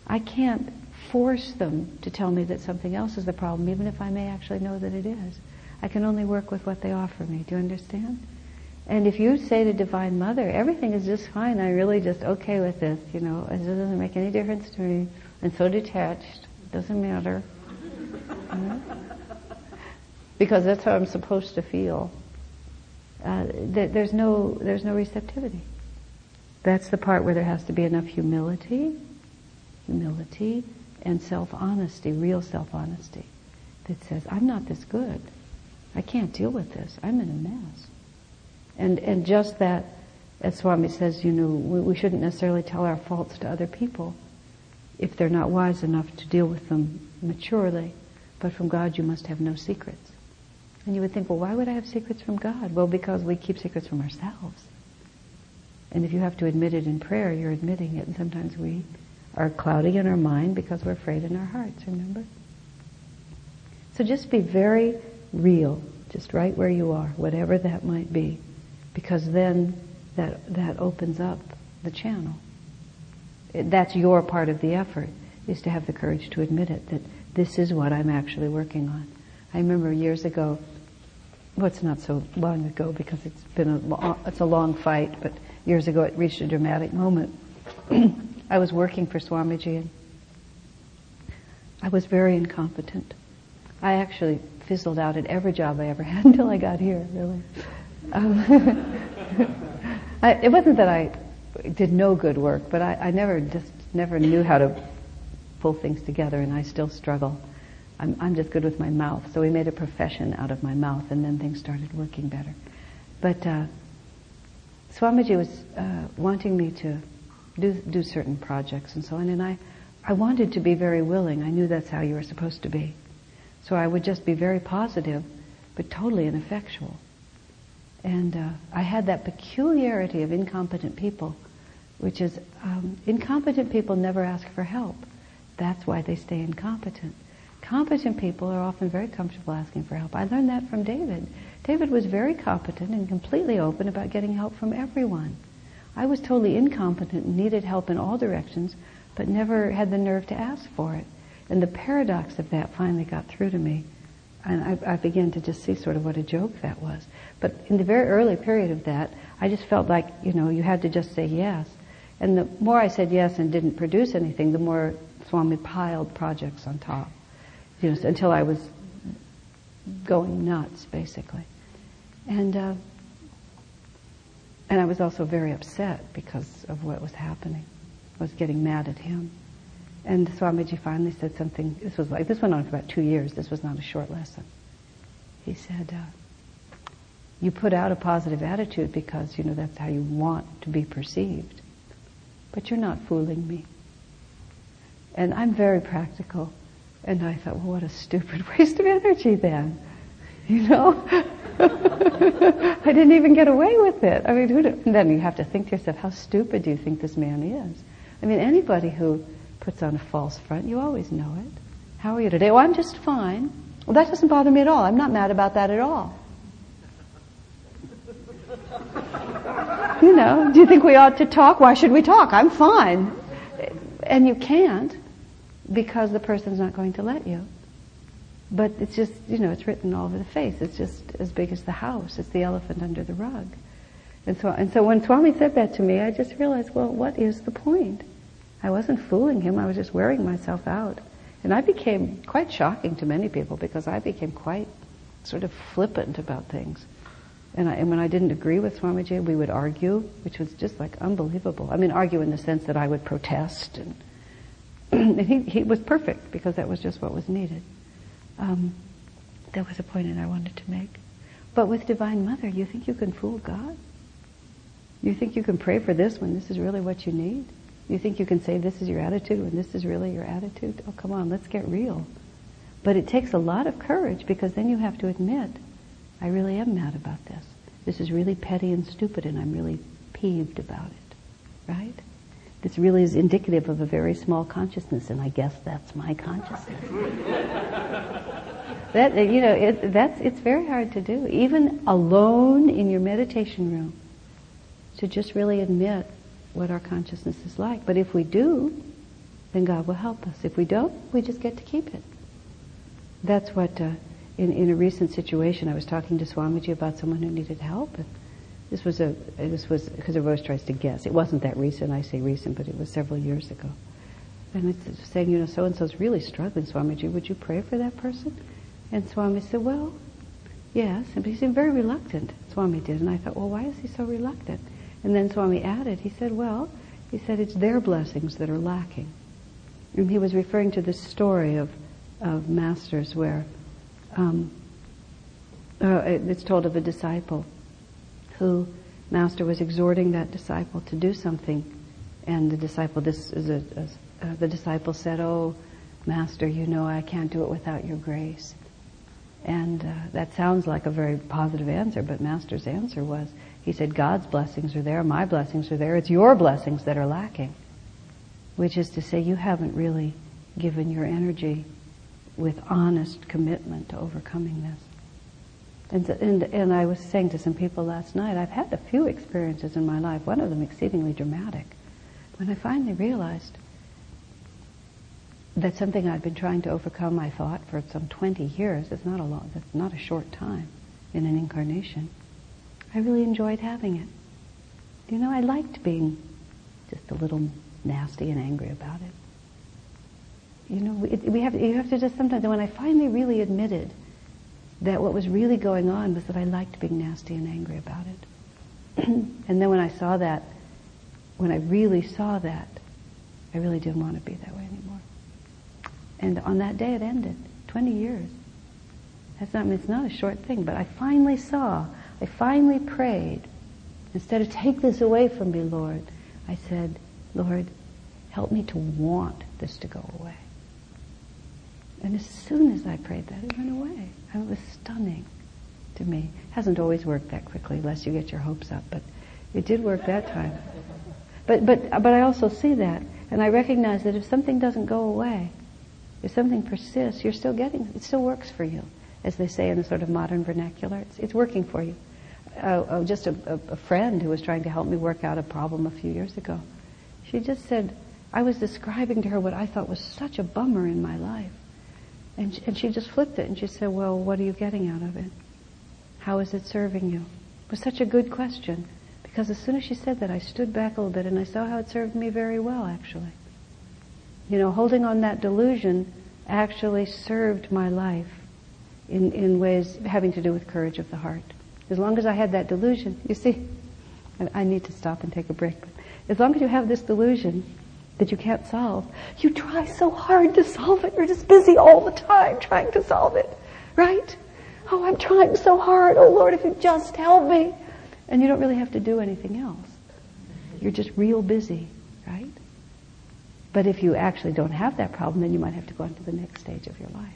[0.08, 0.74] I can't
[1.12, 4.30] force them to tell me that something else is the problem, even if I may
[4.30, 5.40] actually know that it is.
[5.84, 7.46] I can only work with what they offer me.
[7.48, 8.18] Do you understand?
[8.88, 12.60] And if you say to Divine Mother, everything is just fine, I'm really just okay
[12.60, 15.08] with this, you know, it doesn't make any difference to me.
[15.42, 17.42] I'm so detached, it doesn't matter.
[20.38, 22.12] Because that's how I'm supposed to feel.
[23.24, 25.62] Uh, th- there's no there's no receptivity.
[26.64, 28.98] That's the part where there has to be enough humility,
[29.86, 30.64] humility,
[31.04, 33.24] and self-honesty, real self-honesty,
[33.86, 35.22] that says, I'm not this good.
[35.96, 36.98] I can't deal with this.
[37.02, 37.88] I'm in a mess.
[38.78, 39.86] And, and just that,
[40.42, 44.16] as Swami says, you know, we, we shouldn't necessarily tell our faults to other people
[45.00, 47.94] if they're not wise enough to deal with them maturely.
[48.40, 50.12] But from God you must have no secrets.
[50.86, 52.76] And you would think, well, why would I have secrets from God?
[52.76, 54.64] Well, because we keep secrets from ourselves.
[55.92, 58.06] And if you have to admit it in prayer, you're admitting it.
[58.06, 58.84] And sometimes we
[59.36, 62.24] are cloudy in our mind because we're afraid in our hearts, remember?
[63.96, 64.98] So just be very
[65.34, 68.40] real, just right where you are, whatever that might be,
[68.96, 69.80] because then
[70.16, 71.38] that, that opens up
[71.84, 72.34] the channel.
[73.54, 75.10] That's your part of the effort,
[75.48, 77.02] is to have the courage to admit it, that
[77.36, 79.08] this is what I'm actually working on.
[79.54, 80.58] I remember years ago,
[81.56, 85.22] well, it's not so long ago because it's been a, long, it's a long fight,
[85.22, 85.32] but
[85.66, 87.38] years ago it reached a dramatic moment.
[88.50, 89.90] I was working for Swamiji and
[91.82, 93.14] I was very incompetent.
[93.82, 97.42] I actually fizzled out at every job I ever had until I got here, really.
[98.12, 98.40] Um,
[100.22, 101.18] I, it wasn't that I
[101.76, 104.90] did no good work, but I, I never just never knew how to
[105.60, 107.40] pull things together, and I still struggle.
[107.98, 110.74] I'm, I'm just good with my mouth, so we made a profession out of my
[110.74, 112.54] mouth, and then things started working better.
[113.22, 113.66] But uh,
[114.92, 116.98] Swamiji was uh, wanting me to
[117.58, 119.58] do do certain projects and so on, and I
[120.04, 121.42] I wanted to be very willing.
[121.42, 122.94] I knew that's how you were supposed to be.
[123.64, 125.24] So I would just be very positive,
[125.76, 126.96] but totally ineffectual.
[128.06, 131.36] And uh, I had that peculiarity of incompetent people,
[131.98, 134.96] which is um, incompetent people never ask for help.
[135.58, 137.16] That's why they stay incompetent.
[137.64, 140.16] Competent people are often very comfortable asking for help.
[140.16, 141.26] I learned that from David.
[141.64, 145.36] David was very competent and completely open about getting help from everyone.
[145.96, 148.76] I was totally incompetent and needed help in all directions,
[149.16, 151.06] but never had the nerve to ask for it.
[151.50, 153.84] And the paradox of that finally got through to me.
[154.46, 157.06] And I, I, began to just see sort of what a joke that was.
[157.40, 160.62] But in the very early period of that, I just felt like, you know, you
[160.62, 161.68] had to just say yes.
[162.20, 164.94] And the more I said yes and didn't produce anything, the more
[165.30, 167.10] Swami piled projects on top.
[167.82, 168.60] You know, until I was
[170.06, 171.44] going nuts, basically.
[172.28, 172.74] And, uh,
[174.70, 177.66] and I was also very upset because of what was happening.
[178.20, 179.32] I was getting mad at him.
[180.06, 183.34] And Swamiji finally said something, this was like, this went on for about two years,
[183.34, 184.44] this was not a short lesson.
[185.44, 186.92] He said, uh,
[187.42, 190.86] you put out a positive attitude because, you know, that's how you want to be
[190.86, 191.62] perceived.
[192.52, 193.66] But you're not fooling me.
[195.16, 196.54] And I'm very practical.
[197.04, 199.80] And I thought, well, what a stupid waste of energy then.
[200.48, 201.04] You know?
[201.60, 204.24] I didn't even get away with it.
[204.26, 207.02] I mean, do, then you have to think to yourself, how stupid do you think
[207.02, 207.84] this man is?
[208.22, 209.26] I mean, anybody who
[209.66, 210.66] puts on a false front.
[210.66, 211.52] You always know it.
[211.98, 212.52] How are you today?
[212.52, 213.52] Well, I'm just fine.
[213.88, 214.84] Well, that doesn't bother me at all.
[214.84, 216.18] I'm not mad about that at all.
[220.04, 221.60] you know, do you think we ought to talk?
[221.60, 222.32] Why should we talk?
[222.32, 223.12] I'm fine.
[224.04, 224.96] And you can't
[225.74, 227.44] because the person's not going to let you.
[228.52, 230.62] But it's just, you know, it's written all over the face.
[230.62, 232.20] It's just as big as the house.
[232.20, 233.48] It's the elephant under the rug.
[234.28, 237.18] And so, and so when Swami said that to me, I just realized, well, what
[237.18, 238.04] is the point?
[238.66, 239.60] I wasn't fooling him.
[239.60, 240.98] I was just wearing myself out.
[241.44, 244.68] And I became quite shocking to many people because I became quite
[245.24, 246.84] sort of flippant about things.
[247.54, 250.80] And, I, and when I didn't agree with Swamiji, we would argue, which was just
[250.80, 251.70] like unbelievable.
[251.72, 253.78] I mean, argue in the sense that I would protest.
[253.78, 253.96] And,
[254.92, 257.62] and he, he was perfect because that was just what was needed.
[258.40, 258.74] Um,
[259.54, 260.90] that was a point that I wanted to make.
[261.54, 263.78] But with Divine Mother, you think you can fool God?
[265.04, 267.46] You think you can pray for this when this is really what you need?
[267.88, 270.84] You think you can say this is your attitude and this is really your attitude?
[270.88, 272.06] Oh, come on, let's get real.
[272.84, 275.52] But it takes a lot of courage because then you have to admit,
[276.20, 277.46] I really am mad about this.
[277.86, 279.80] This is really petty and stupid and I'm really
[280.14, 281.16] peeved about it.
[281.68, 281.94] Right?
[282.62, 286.82] This really is indicative of a very small consciousness and I guess that's my consciousness.
[288.94, 291.28] that, you know, it, that's, it's very hard to do.
[291.28, 293.94] Even alone in your meditation room
[294.98, 296.10] to just really admit
[296.56, 297.86] what our consciousness is like.
[297.86, 298.82] But if we do,
[299.54, 300.36] then God will help us.
[300.44, 302.04] If we don't, we just get to keep it.
[303.24, 303.92] That's what, uh,
[304.38, 307.98] in, in a recent situation, I was talking to Swamiji about someone who needed help.
[307.98, 308.06] And
[308.70, 311.06] this was a, this was, because Rose tries to guess.
[311.06, 313.70] It wasn't that recent, I say recent, but it was several years ago.
[314.54, 317.12] And it's saying, you know, so and so's really struggling, Swamiji.
[317.12, 318.38] Would you pray for that person?
[318.92, 319.94] And Swami said, well,
[320.74, 321.06] yes.
[321.16, 323.02] And he seemed very reluctant, Swami did.
[323.02, 324.62] And I thought, well, why is he so reluctant?
[325.06, 326.68] And then Swami added, he said, well,
[327.12, 329.08] he said, it's their blessings that are lacking.
[329.96, 331.70] And he was referring to this story of,
[332.22, 333.46] of masters where
[334.18, 334.50] um,
[335.80, 337.46] uh, it's told of a disciple
[338.40, 338.68] who
[339.12, 341.64] master was exhorting that disciple to do something,
[342.26, 345.54] and the disciple, this is a, a uh, the disciple said, "Oh,
[346.08, 348.56] master, you know I can't do it without your grace."
[349.44, 353.30] And uh, that sounds like a very positive answer, but master's answer was,
[353.66, 357.08] he said, God's blessings are there, my blessings are there, it's your blessings that are
[357.08, 357.56] lacking.
[358.56, 360.14] Which is to say, you haven't really
[360.58, 361.66] given your energy
[362.38, 364.80] with honest commitment to overcoming this.
[365.92, 369.08] And, and, and I was saying to some people last night, I've had a few
[369.08, 371.66] experiences in my life, one of them exceedingly dramatic,
[372.38, 373.58] when I finally realized
[375.58, 379.20] that something I'd been trying to overcome, I thought, for some 20 years, it's not
[379.20, 380.68] a long, it's not a short time
[381.14, 382.10] in an incarnation,
[382.96, 384.08] I really enjoyed having it.
[385.14, 386.18] You know, I liked being
[386.90, 387.50] just a little
[387.84, 390.74] nasty and angry about it.
[390.74, 393.92] You know, we have, you have to just sometimes, when I finally really admitted
[394.82, 398.06] that what was really going on was that I liked being nasty and angry about
[398.08, 399.08] it.
[399.08, 400.44] and then when I saw that,
[401.38, 402.68] when I really saw that,
[403.54, 405.02] I really didn't want to be that way anymore.
[406.20, 407.36] And on that day it ended.
[407.68, 408.30] 20 years.
[409.40, 411.86] That's not, I mean, it's not a short thing, but I finally saw
[412.22, 413.42] I finally prayed.
[414.14, 416.04] Instead of take this away from me, Lord,
[416.48, 416.98] I said,
[417.34, 417.68] Lord,
[418.30, 420.36] help me to want this to go away.
[422.02, 424.10] And as soon as I prayed that, it went away.
[424.32, 425.26] And it was stunning
[425.96, 426.30] to me.
[426.50, 429.02] It hasn't always worked that quickly, unless you get your hopes up, but
[429.54, 430.54] it did work that time.
[431.48, 433.02] But, but, but I also see that,
[433.32, 435.50] and I recognize that if something doesn't go away,
[436.24, 438.84] if something persists, you're still getting, it still works for you
[439.26, 440.98] as they say in a sort of modern vernacular.
[441.00, 441.96] It's, it's working for you.
[442.58, 445.86] Uh, just a, a, friend who was trying to help me work out a problem
[445.86, 446.60] a few years ago.
[447.30, 447.96] She just said,
[448.32, 451.52] I was describing to her what I thought was such a bummer in my life.
[452.38, 454.90] And she, and she just flipped it and she said, well, what are you getting
[454.90, 455.32] out of it?
[456.20, 457.20] How is it serving you?
[457.20, 458.88] It was such a good question
[459.24, 461.44] because as soon as she said that, I stood back a little bit and I
[461.44, 463.32] saw how it served me very well, actually.
[464.50, 466.12] You know, holding on that delusion
[466.48, 468.32] actually served my life
[469.10, 471.44] in, in ways having to do with courage of the heart.
[471.90, 473.68] As long as I had that delusion, you see,
[474.54, 475.80] I need to stop and take a break.
[475.80, 475.90] But
[476.30, 477.64] as long as you have this delusion
[478.18, 479.08] that you can't solve,
[479.40, 481.14] you try so hard to solve it.
[481.16, 483.50] You're just busy all the time trying to solve it,
[483.96, 484.36] right?
[484.92, 486.18] Oh, I'm trying so hard.
[486.18, 487.74] Oh Lord, if you just help me.
[488.28, 489.88] And you don't really have to do anything else.
[490.82, 491.88] You're just real busy,
[492.26, 492.52] right?
[493.72, 496.16] But if you actually don't have that problem, then you might have to go on
[496.16, 497.34] to the next stage of your life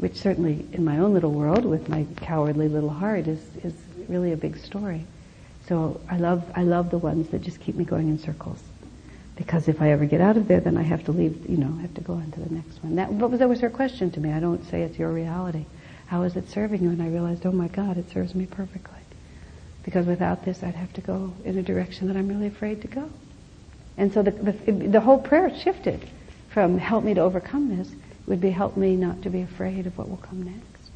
[0.00, 3.74] which certainly in my own little world with my cowardly little heart is, is
[4.08, 5.04] really a big story.
[5.68, 8.62] So I love, I love the ones that just keep me going in circles.
[9.36, 11.74] Because if I ever get out of there, then I have to leave, you know,
[11.78, 12.96] I have to go on to the next one.
[12.96, 14.32] That, but that was her question to me.
[14.32, 15.66] I don't say it's your reality.
[16.06, 16.88] How is it serving you?
[16.88, 18.98] And I realized, oh my God, it serves me perfectly.
[19.82, 22.88] Because without this, I'd have to go in a direction that I'm really afraid to
[22.88, 23.10] go.
[23.98, 26.08] And so the, the, the whole prayer shifted
[26.48, 27.90] from help me to overcome this
[28.26, 30.90] would be help me not to be afraid of what will come next.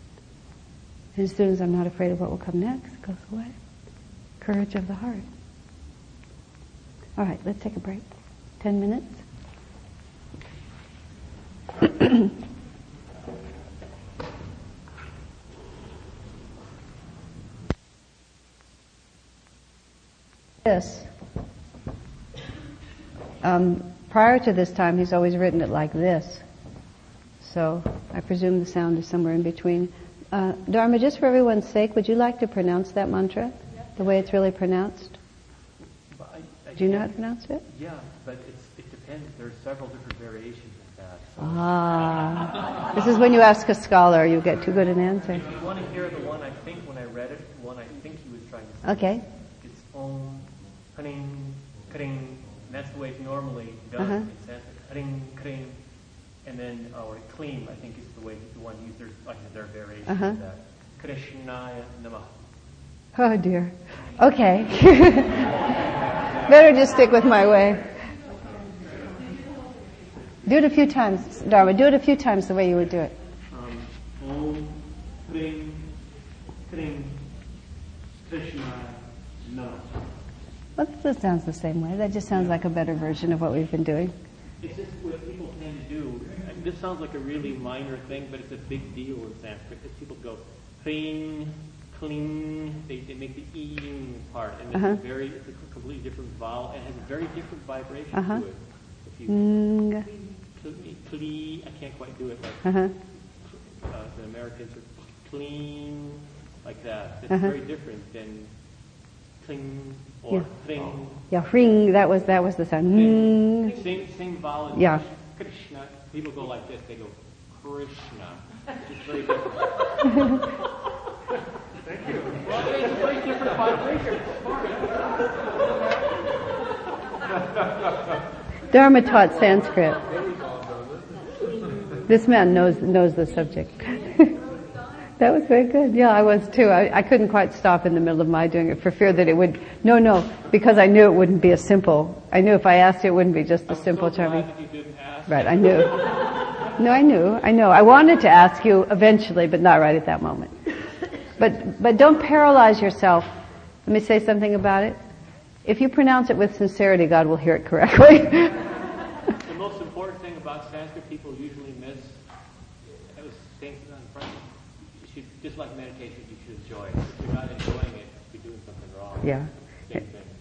[1.16, 3.46] And as soon as I'm not afraid of what will come next, it goes away.
[4.40, 5.16] Courage of the heart.
[7.16, 8.02] All right, let's take a break.
[8.60, 9.06] Ten minutes.
[20.64, 21.02] this.
[23.42, 26.40] Um, prior to this time, he's always written it like this.
[27.54, 27.82] So
[28.12, 29.92] I presume the sound is somewhere in between.
[30.32, 33.52] Uh, Dharma, just for everyone's sake, would you like to pronounce that mantra
[33.96, 35.18] the way it's really pronounced?
[36.76, 37.62] Do you know how to pronounce it?
[37.78, 37.92] Yeah,
[38.26, 39.24] but it's, it depends.
[39.38, 41.18] There are several different variations of that.
[41.36, 42.90] So Ah.
[42.96, 45.34] This is when you ask a scholar, you get too good an answer.
[45.34, 47.84] if you want to hear the one I think when I read it, one I
[48.02, 49.22] think he was trying to say, Okay.
[49.62, 50.40] it's om,
[50.96, 51.54] kring,
[51.92, 52.38] kring.
[52.72, 54.14] That's the way it's normally done Uh-huh.
[54.16, 54.90] in Sanskrit.
[54.90, 55.70] Kring, kring.
[56.54, 58.96] And then, or clean, I think is the way the one used.
[59.00, 60.26] There's like their variation Uh-huh.
[60.26, 60.56] of that.
[61.02, 62.22] Krishnaya Namaha.
[63.18, 63.72] Oh dear.
[64.22, 64.64] Okay.
[66.48, 67.82] Better just stick with my way.
[70.46, 71.74] Do it a few times, Dharma.
[71.74, 73.18] Do it a few times the way you would do it.
[73.52, 73.78] Um,
[74.30, 74.68] Om,
[75.32, 75.74] Kring,
[76.70, 77.04] Kring,
[78.30, 78.62] Krishna,
[79.52, 79.80] Namaha.
[80.76, 81.96] Well, that sounds the same way.
[81.96, 84.12] That just sounds like a better version of what we've been doing.
[84.62, 86.20] It's just what people tend to do.
[86.64, 89.78] This sounds like a really minor thing, but it's a big deal in Sanskrit.
[89.84, 90.38] Is people go
[90.82, 91.52] cling,
[91.98, 92.82] cling.
[92.88, 94.92] They, they make the eing part, and it's Uh-huh.
[94.92, 98.40] a very it's a completely different vowel and has a very different vibration Uh-huh.
[98.40, 98.54] to it.
[99.12, 100.04] If you Mm,
[101.10, 102.88] clee, I can't quite do it like uh-huh.
[103.84, 104.82] uh, the Americans are
[105.30, 106.18] clean
[106.64, 107.18] like that.
[107.22, 107.46] It's Uh-huh.
[107.46, 108.46] very different than
[109.44, 110.44] cling or Yeah.
[110.64, 111.08] cling.
[111.30, 111.92] Yeah, ring.
[111.92, 112.86] That was that was the sound.
[112.94, 113.82] Mm.
[113.82, 115.00] Same, same vowel Yeah.
[115.36, 115.86] Krishna.
[116.14, 116.80] People go like this.
[116.86, 117.06] They go
[117.60, 118.38] Krishna.
[118.68, 120.42] It's very different.
[121.84, 122.22] Thank you.
[122.46, 124.20] Well, it's a very different vibration.
[128.70, 129.96] Dharma taught Sanskrit.
[132.06, 133.76] This man knows knows the subject.
[135.18, 135.96] that was very good.
[135.96, 136.68] Yeah, I was too.
[136.68, 139.26] I, I couldn't quite stop in the middle of my doing it for fear that
[139.26, 139.60] it would.
[139.82, 142.22] No, no, because I knew it wouldn't be a simple.
[142.30, 144.46] I knew if I asked you, it wouldn't be just a I'm simple so glad
[144.46, 144.93] charming.
[145.28, 145.88] That you didn't ask.
[145.88, 146.84] Right, I knew.
[146.84, 147.40] No, I knew.
[147.42, 147.70] I know.
[147.70, 150.50] I wanted to ask you eventually, but not right at that moment.
[151.38, 153.24] But but don't paralyze yourself.
[153.86, 154.96] Let me say something about it.
[155.64, 158.18] If you pronounce it with sincerity, God will hear it correctly.
[159.48, 161.96] The most important thing about Sanskrit people usually miss,
[163.18, 164.30] I was saying to them in front,
[165.00, 166.94] you should, just like meditation, you should enjoy it.
[166.96, 169.20] If you're not enjoying it, you're doing something wrong.
[169.24, 169.46] yeah.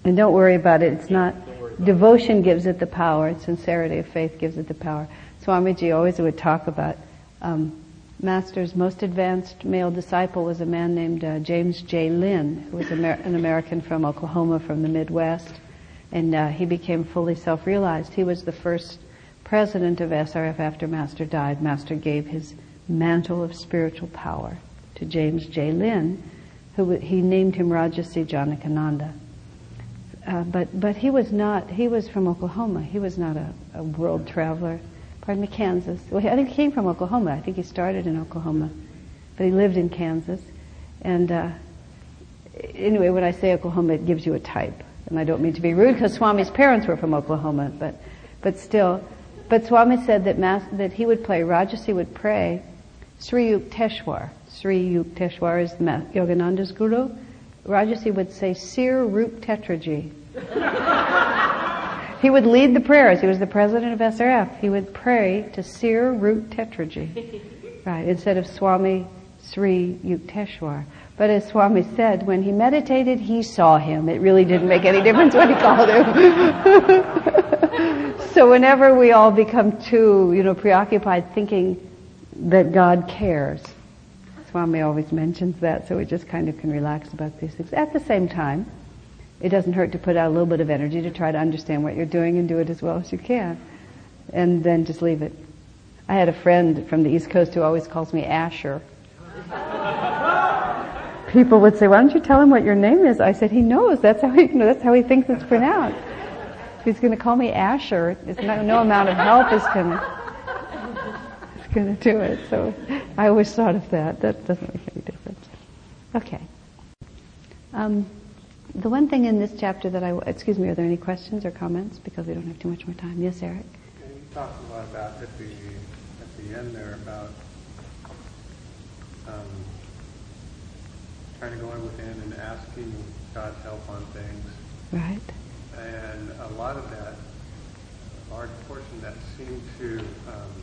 [0.04, 0.92] And don't worry about it.
[0.94, 1.53] It's not, Don't worry about
[1.84, 3.38] devotion gives it the power.
[3.40, 5.08] Sincerity of faith gives it the power.
[5.44, 6.98] Swamiji always would talk about,
[7.42, 7.80] um,
[8.22, 12.10] Master's most advanced male disciple was a man named uh, James J.
[12.10, 15.56] Lynn, who was Amer- an American from Oklahoma from the Midwest.
[16.12, 18.14] And uh, he became fully self-realized.
[18.14, 19.00] He was the first
[19.44, 21.62] president of SRF after Master died.
[21.62, 22.54] Master gave his
[22.88, 24.58] mantle of spiritual power
[24.96, 25.72] to James J.
[25.72, 26.24] Lynn,
[26.76, 29.14] who he named him Rajarsi Janakananda.
[30.26, 31.70] Uh, but but he was not.
[31.70, 32.82] He was from Oklahoma.
[32.82, 34.80] He was not a, a world traveler.
[35.22, 36.00] Pardon me, Kansas.
[36.10, 37.32] Well, I think he came from Oklahoma.
[37.32, 38.70] I think he started in Oklahoma,
[39.38, 40.42] but he lived in Kansas.
[41.02, 41.50] And uh,
[42.76, 44.84] anyway, when I say Oklahoma, it gives you a type.
[45.08, 47.96] And I don't mean to be rude because Swami's parents were from Oklahoma, but
[48.42, 49.04] but still.
[49.50, 51.42] But Swami said that mas- that he would play.
[51.42, 52.62] Rajarsi would pray
[53.20, 54.30] Sri Yukteswar.
[54.50, 57.10] Sri Yukteswar is Ma- Yogananda's guru.
[57.66, 60.12] Rajarsi would say Sir Rup Tetraji.
[62.22, 63.22] he would lead the prayers.
[63.22, 64.60] He was the president of SRF.
[64.60, 67.42] He would pray to Sir Rup Tetraji.
[67.86, 69.08] Right, instead of Swami
[69.44, 70.86] Sri Yukteswar.
[71.16, 74.10] But as Swami said, when he meditated, he saw him.
[74.10, 76.06] It really didn't make any difference what he called him.
[78.34, 81.90] so whenever we all become too, you know, preoccupied thinking
[82.36, 83.62] that God cares,
[84.54, 87.74] Swami always mentions that, so we just kind of can relax about these things.
[87.74, 88.68] At the same time,
[89.42, 91.84] it doesn't hurt to put out a little bit of energy to try to understand
[91.84, 93.60] what you're doing and do it as well as you can.
[94.32, 95.34] And then just leave it.
[96.08, 98.80] I had a friend from the East Coast who always calls me Asher.
[101.32, 103.62] People would say, "Why don't you tell him what your name is?" I said, "He
[103.62, 104.02] knows.
[104.02, 104.46] That's how he.
[104.46, 105.98] That's how he thinks it's pronounced.
[106.86, 110.02] He's going to call me Asher, not, no amount of help is going to
[111.60, 112.72] is going to do it." So
[113.18, 114.22] I always thought of that.
[114.22, 115.48] That doesn't make any difference.
[116.16, 116.42] Okay.
[117.74, 118.06] Um,
[118.76, 121.52] the one thing in this chapter that I excuse me, are there any questions or
[121.52, 122.00] comments?
[122.00, 123.22] Because we don't have too much more time.
[123.22, 123.66] Yes, Eric.
[124.04, 127.30] And you talked a lot about at the at the end there about
[129.28, 129.46] um,
[131.40, 132.94] trying to go in within and asking
[133.34, 134.46] God's help on things,
[134.92, 135.22] Right.
[135.78, 137.16] and a lot of that,
[138.32, 140.63] a large portion that seemed to um,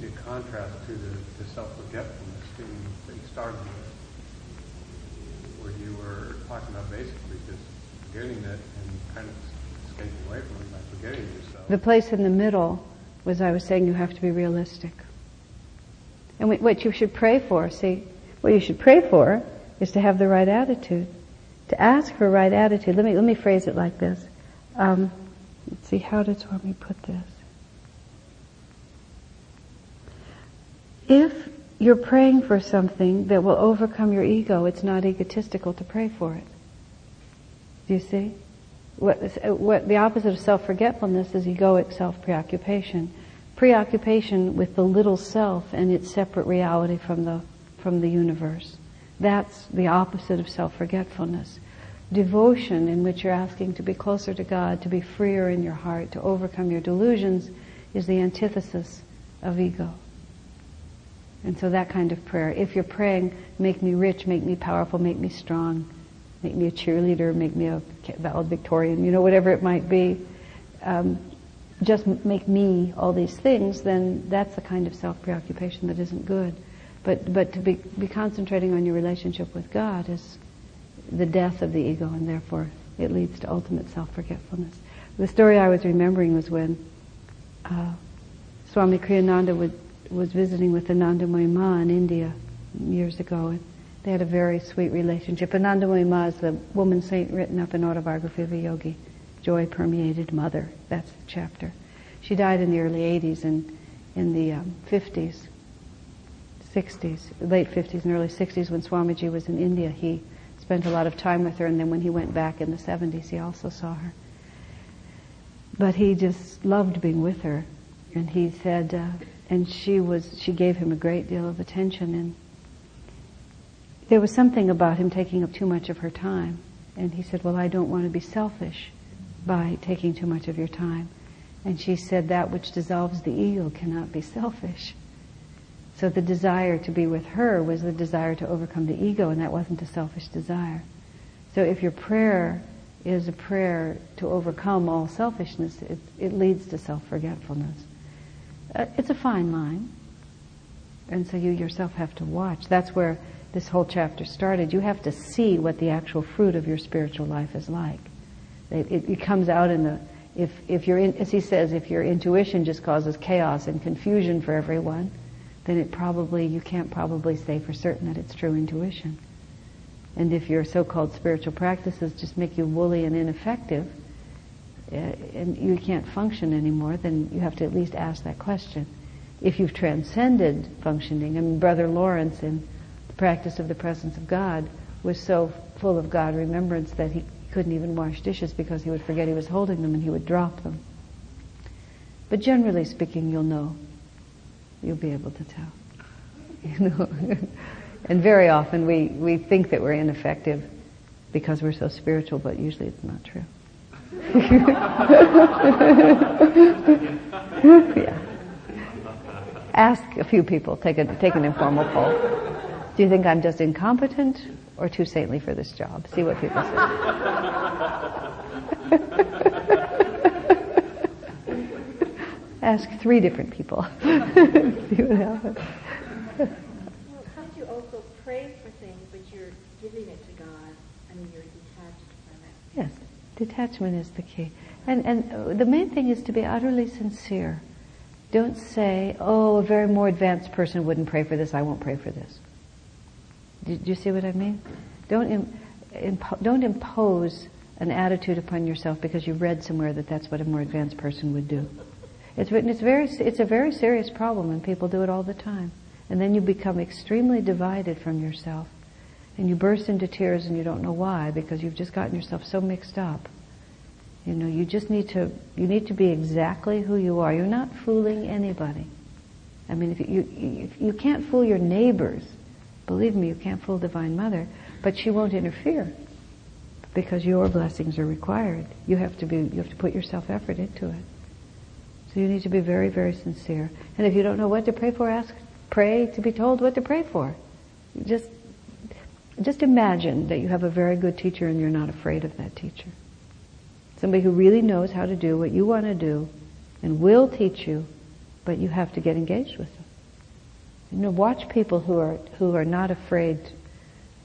[0.00, 2.46] to contrast to the, the self-forgetfulness
[3.06, 3.92] that you started with,
[5.62, 7.62] where you were talking about basically just
[8.10, 9.34] forgetting it and kind of
[9.88, 11.68] escaping away from it by forgetting yourself.
[11.68, 12.86] The place in the middle
[13.24, 14.92] was I was saying you have to be realistic.
[16.40, 18.04] And wh- what you should pray for, see,
[18.40, 19.42] what you should pray for
[19.80, 21.06] is to have the right attitude.
[21.68, 24.22] to ask for right attitude, let me, let me phrase it like this.
[24.76, 25.10] Um,
[25.70, 27.31] let's see, how does Swami put this?
[31.12, 36.08] If you're praying for something that will overcome your ego, it's not egotistical to pray
[36.08, 36.46] for it.
[37.86, 38.32] Do you see?
[38.96, 43.12] What, what the opposite of self-forgetfulness is egoic self-preoccupation.
[43.56, 47.42] Preoccupation with the little self and its separate reality from the,
[47.76, 48.78] from the universe.
[49.20, 51.60] That's the opposite of self-forgetfulness.
[52.10, 55.74] Devotion in which you're asking to be closer to God, to be freer in your
[55.74, 57.50] heart, to overcome your delusions
[57.92, 59.02] is the antithesis
[59.42, 59.92] of ego.
[61.44, 64.98] And so that kind of prayer, if you're praying, make me rich, make me powerful,
[64.98, 65.92] make me strong,
[66.42, 67.82] make me a cheerleader, make me a
[68.18, 70.20] valedictorian, you know, whatever it might be,
[70.82, 71.18] um,
[71.82, 76.54] just make me all these things, then that's the kind of self-preoccupation that isn't good.
[77.02, 80.38] But, but to be, be concentrating on your relationship with God is
[81.10, 84.76] the death of the ego and therefore it leads to ultimate self-forgetfulness.
[85.18, 86.78] The story I was remembering was when
[87.64, 87.92] uh,
[88.70, 89.78] Swami Kriyananda would
[90.12, 92.32] was visiting with Anandamayi Ma in India
[92.78, 93.64] years ago, and
[94.02, 95.52] they had a very sweet relationship.
[95.52, 98.96] Anandamayi Ma is the woman saint written up in Autobiography of a Yogi,
[99.42, 100.68] Joy Permeated Mother.
[100.88, 101.72] That's the chapter.
[102.20, 103.78] She died in the early 80s and
[104.14, 105.46] in the um, 50s,
[106.74, 109.88] 60s, late 50s and early 60s when Swamiji was in India.
[109.88, 110.22] He
[110.60, 112.76] spent a lot of time with her, and then when he went back in the
[112.76, 114.12] 70s, he also saw her.
[115.78, 117.64] But he just loved being with her,
[118.14, 122.14] and he said, uh, and she was she gave him a great deal of attention
[122.14, 122.34] and
[124.08, 126.58] there was something about him taking up too much of her time.
[126.96, 128.90] And he said well i don't want to be selfish
[129.44, 131.10] by taking too much of your time.
[131.66, 134.94] And she said that which dissolves the ego cannot be selfish.
[135.96, 139.42] So the desire to be with her was the desire to overcome the ego and
[139.42, 140.82] that wasn't a selfish desire.
[141.54, 142.62] So if your prayer
[143.04, 147.91] is a prayer to overcome all selfishness it, it leads to self-forgetfulness
[148.74, 149.90] it's a fine line.
[151.08, 152.66] And so you yourself have to watch.
[152.68, 153.18] That's where
[153.52, 154.72] this whole chapter started.
[154.72, 158.00] You have to see what the actual fruit of your spiritual life is like.
[158.70, 160.00] It, it, it comes out in the,
[160.34, 164.40] if, if your, in, as he says, if your intuition just causes chaos and confusion
[164.40, 165.10] for everyone,
[165.64, 169.18] then it probably, you can't probably say for certain that it's true intuition.
[170.16, 174.01] And if your so-called spiritual practices just make you woolly and ineffective, uh,
[174.92, 174.96] Uh,
[175.34, 178.86] and you can't function anymore, then you have to at least ask that question.
[179.40, 182.68] If you've transcended functioning, I mean, Brother Lawrence in
[183.08, 184.68] the practice of the presence of God
[185.02, 189.02] was so full of God remembrance that he couldn't even wash dishes because he would
[189.02, 190.78] forget he was holding them and he would drop them.
[192.28, 193.74] But generally speaking, you'll know.
[194.82, 195.72] You'll be able to tell.
[196.64, 197.08] You know?
[198.04, 200.62] and very often we, we think that we're ineffective
[201.32, 203.42] because we're so spiritual, but usually it's not true
[207.96, 208.18] yeah.
[209.74, 212.12] Ask a few people, take, a, take an informal poll.
[212.96, 214.38] Do you think I'm just incompetent
[214.76, 216.06] or too saintly for this job?
[216.14, 216.68] See what people say.
[222.62, 223.84] Ask three different people.
[224.02, 225.58] See what happens.
[226.38, 226.48] Well,
[227.34, 230.72] can't you also pray for things, but you're giving it to God?
[231.10, 232.76] I mean, you're detached from it.
[232.76, 232.90] Yes.
[233.44, 234.52] Detachment is the key.
[234.86, 237.60] And, and the main thing is to be utterly sincere.
[238.30, 241.96] Don't say, oh, a very more advanced person wouldn't pray for this, I won't pray
[241.96, 242.38] for this.
[243.64, 244.62] Do, do you see what I mean?
[245.08, 245.58] Don't, Im,
[245.92, 247.48] impo- don't impose
[247.78, 251.34] an attitude upon yourself because you've read somewhere that that's what a more advanced person
[251.34, 251.68] would do.
[252.36, 255.34] It's written, it's very, it's a very serious problem and people do it all the
[255.34, 255.72] time.
[256.08, 258.68] And then you become extremely divided from yourself
[259.38, 262.44] and you burst into tears and you don't know why because you've just gotten yourself
[262.44, 263.28] so mixed up.
[264.26, 267.32] You know, you just need to, you need to be exactly who you are.
[267.32, 268.86] You're not fooling anybody.
[269.68, 272.22] I mean, if you, you, you can't fool your neighbors.
[272.86, 274.46] Believe me, you can't fool Divine Mother,
[274.82, 275.92] but she won't interfere
[276.94, 278.66] because your blessings are required.
[278.86, 281.04] You have to be, you have to put your self effort into it.
[282.12, 283.70] So you need to be very, very sincere.
[283.96, 285.34] And if you don't know what to pray for, ask,
[285.70, 287.34] pray to be told what to pray for.
[288.04, 288.26] Just
[289.40, 292.54] just imagine that you have a very good teacher and you're not afraid of that
[292.54, 292.88] teacher.
[293.98, 296.28] Somebody who really knows how to do what you want to do
[296.82, 297.86] and will teach you,
[298.44, 299.84] but you have to get engaged with them.
[300.90, 303.38] You know, watch people who are, who are not afraid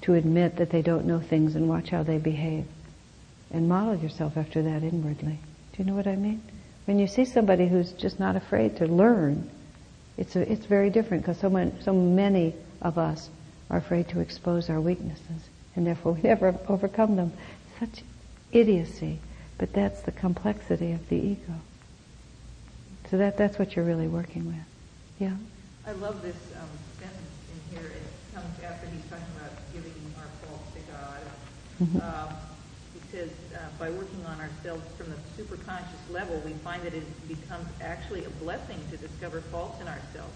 [0.02, 2.66] to admit that they don't know things and watch how they behave.
[3.52, 5.40] And model yourself after that inwardly.
[5.72, 6.42] Do you know what I mean?
[6.86, 9.50] When you see somebody who's just not afraid to learn,
[10.18, 13.30] it's, a, it's very different because so, many, so many of us
[13.70, 15.50] are afraid to expose our weaknesses.
[15.76, 17.32] and therefore we never overcome them.
[17.80, 18.04] Such
[18.52, 19.20] idiocy,
[19.58, 21.54] but that's the complexity of the ego.
[23.12, 24.66] So that that's what you're really working with.
[25.20, 25.34] Yeah.
[25.86, 26.68] I love this um,
[27.00, 27.90] sentence in here.
[27.92, 31.22] It comes after he's talking about giving our faults to God.
[31.82, 32.02] Mhm.
[32.04, 32.36] Um,
[32.94, 37.06] he says, uh, by working on ourselves from the superconscious level, we find that it
[37.28, 40.36] becomes actually a blessing to discover faults in ourselves.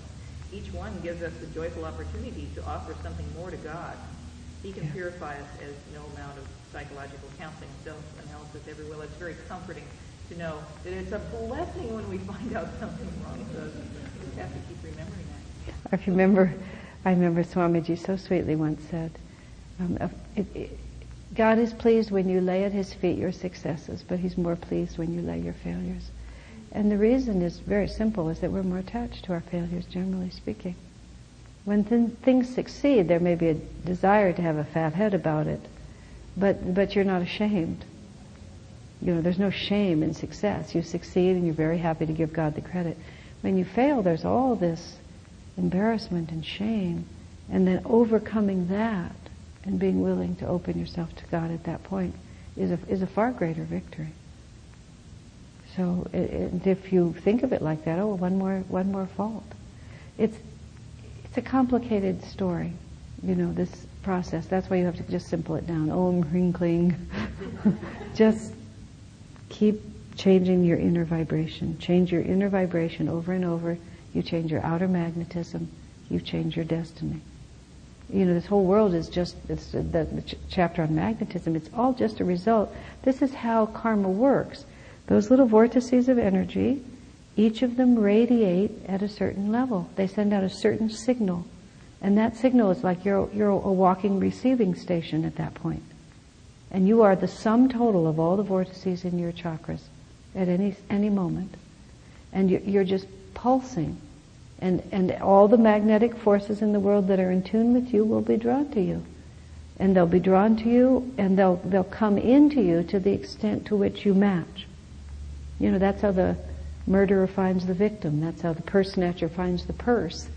[0.51, 3.97] Each one gives us the joyful opportunity to offer something more to God.
[4.63, 4.91] He can Yeah.
[4.91, 9.01] purify us as no amount of psychological counseling, self-analysis ever will.
[9.01, 9.87] It's very comforting
[10.29, 13.45] to know that it's a blessing when we find out something wrong.
[13.53, 13.71] So
[14.19, 15.73] we have to keep remembering that.
[15.91, 16.53] I remember,
[17.05, 19.11] I remember Swamiji so sweetly once said,
[19.79, 20.79] um, uh, it, it,
[21.33, 24.97] God is pleased when you lay at His feet your successes, but He's more pleased
[24.97, 26.11] when you lay your failures.
[26.71, 30.29] And the reason is very simple, is that we're more attached to our failures, generally
[30.29, 30.75] speaking.
[31.65, 35.47] When th- things succeed, there may be a desire to have a fat head about
[35.47, 35.61] it,
[36.37, 37.83] but, but you're not ashamed.
[39.01, 40.73] You know, there's no shame in success.
[40.73, 42.97] You succeed and you're very happy to give God the credit.
[43.41, 44.95] When you fail, there's all this
[45.57, 47.05] embarrassment and shame,
[47.49, 49.15] and then overcoming that
[49.65, 52.15] and being willing to open yourself to God at that point
[52.55, 54.13] is a, is a far greater victory.
[55.75, 59.07] So it, it, if you think of it like that, oh, one more, one more
[59.07, 59.45] fault.
[60.17, 60.37] It's,
[61.23, 62.73] it's a complicated story,
[63.23, 64.47] you know, this process.
[64.47, 65.89] That's why you have to just simple it down.
[65.89, 66.95] Om, Hring, Kling.
[68.15, 68.53] just
[69.49, 69.81] keep
[70.17, 71.77] changing your inner vibration.
[71.79, 73.77] Change your inner vibration over and over.
[74.13, 75.69] You change your outer magnetism.
[76.09, 77.21] You change your destiny.
[78.09, 81.69] You know, this whole world is just, it's the, the ch- chapter on magnetism, it's
[81.73, 82.73] all just a result.
[83.03, 84.65] This is how karma works.
[85.07, 86.83] Those little vortices of energy,
[87.35, 89.89] each of them radiate at a certain level.
[89.95, 91.45] They send out a certain signal.
[92.01, 95.83] And that signal is like you're, you're a walking receiving station at that point.
[96.71, 99.81] And you are the sum total of all the vortices in your chakras
[100.33, 101.55] at any, any moment.
[102.33, 103.99] And you're, just pulsing.
[104.59, 108.05] And, and all the magnetic forces in the world that are in tune with you
[108.05, 109.03] will be drawn to you.
[109.79, 113.65] And they'll be drawn to you and they'll, they'll come into you to the extent
[113.65, 114.67] to which you match.
[115.61, 116.35] You know, that's how the
[116.87, 118.19] murderer finds the victim.
[118.19, 120.27] That's how the purse snatcher finds the purse.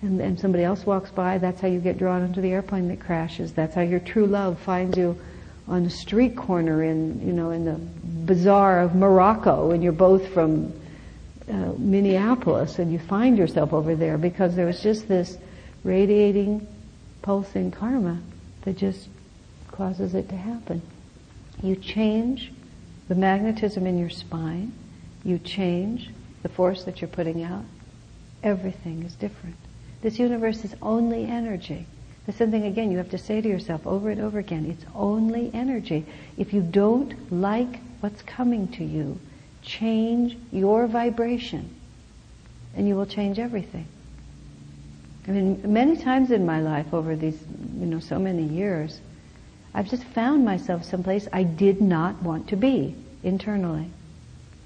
[0.00, 3.00] And, and somebody else walks by, that's how you get drawn into the airplane that
[3.00, 3.52] crashes.
[3.52, 5.18] That's how your true love finds you
[5.66, 7.80] on a street corner in, you know, in the
[8.24, 10.72] bazaar of Morocco and you're both from
[11.48, 15.36] uh, Minneapolis and you find yourself over there because there was just this
[15.82, 16.66] radiating,
[17.22, 18.20] pulsing karma
[18.62, 19.08] that just
[19.72, 20.80] causes it to happen.
[21.60, 22.52] You change
[23.10, 24.72] the magnetism in your spine,
[25.24, 26.10] you change
[26.44, 27.64] the force that you're putting out,
[28.44, 29.56] everything is different.
[30.00, 31.86] This universe is only energy.
[32.24, 34.64] There's something again you have to say to yourself over and over again.
[34.64, 36.06] It's only energy.
[36.38, 39.18] If you don't like what's coming to you,
[39.60, 41.68] change your vibration
[42.76, 43.88] and you will change everything.
[45.26, 47.42] I mean, many times in my life over these,
[47.76, 49.00] you know, so many years,
[49.74, 53.90] I've just found myself someplace I did not want to be internally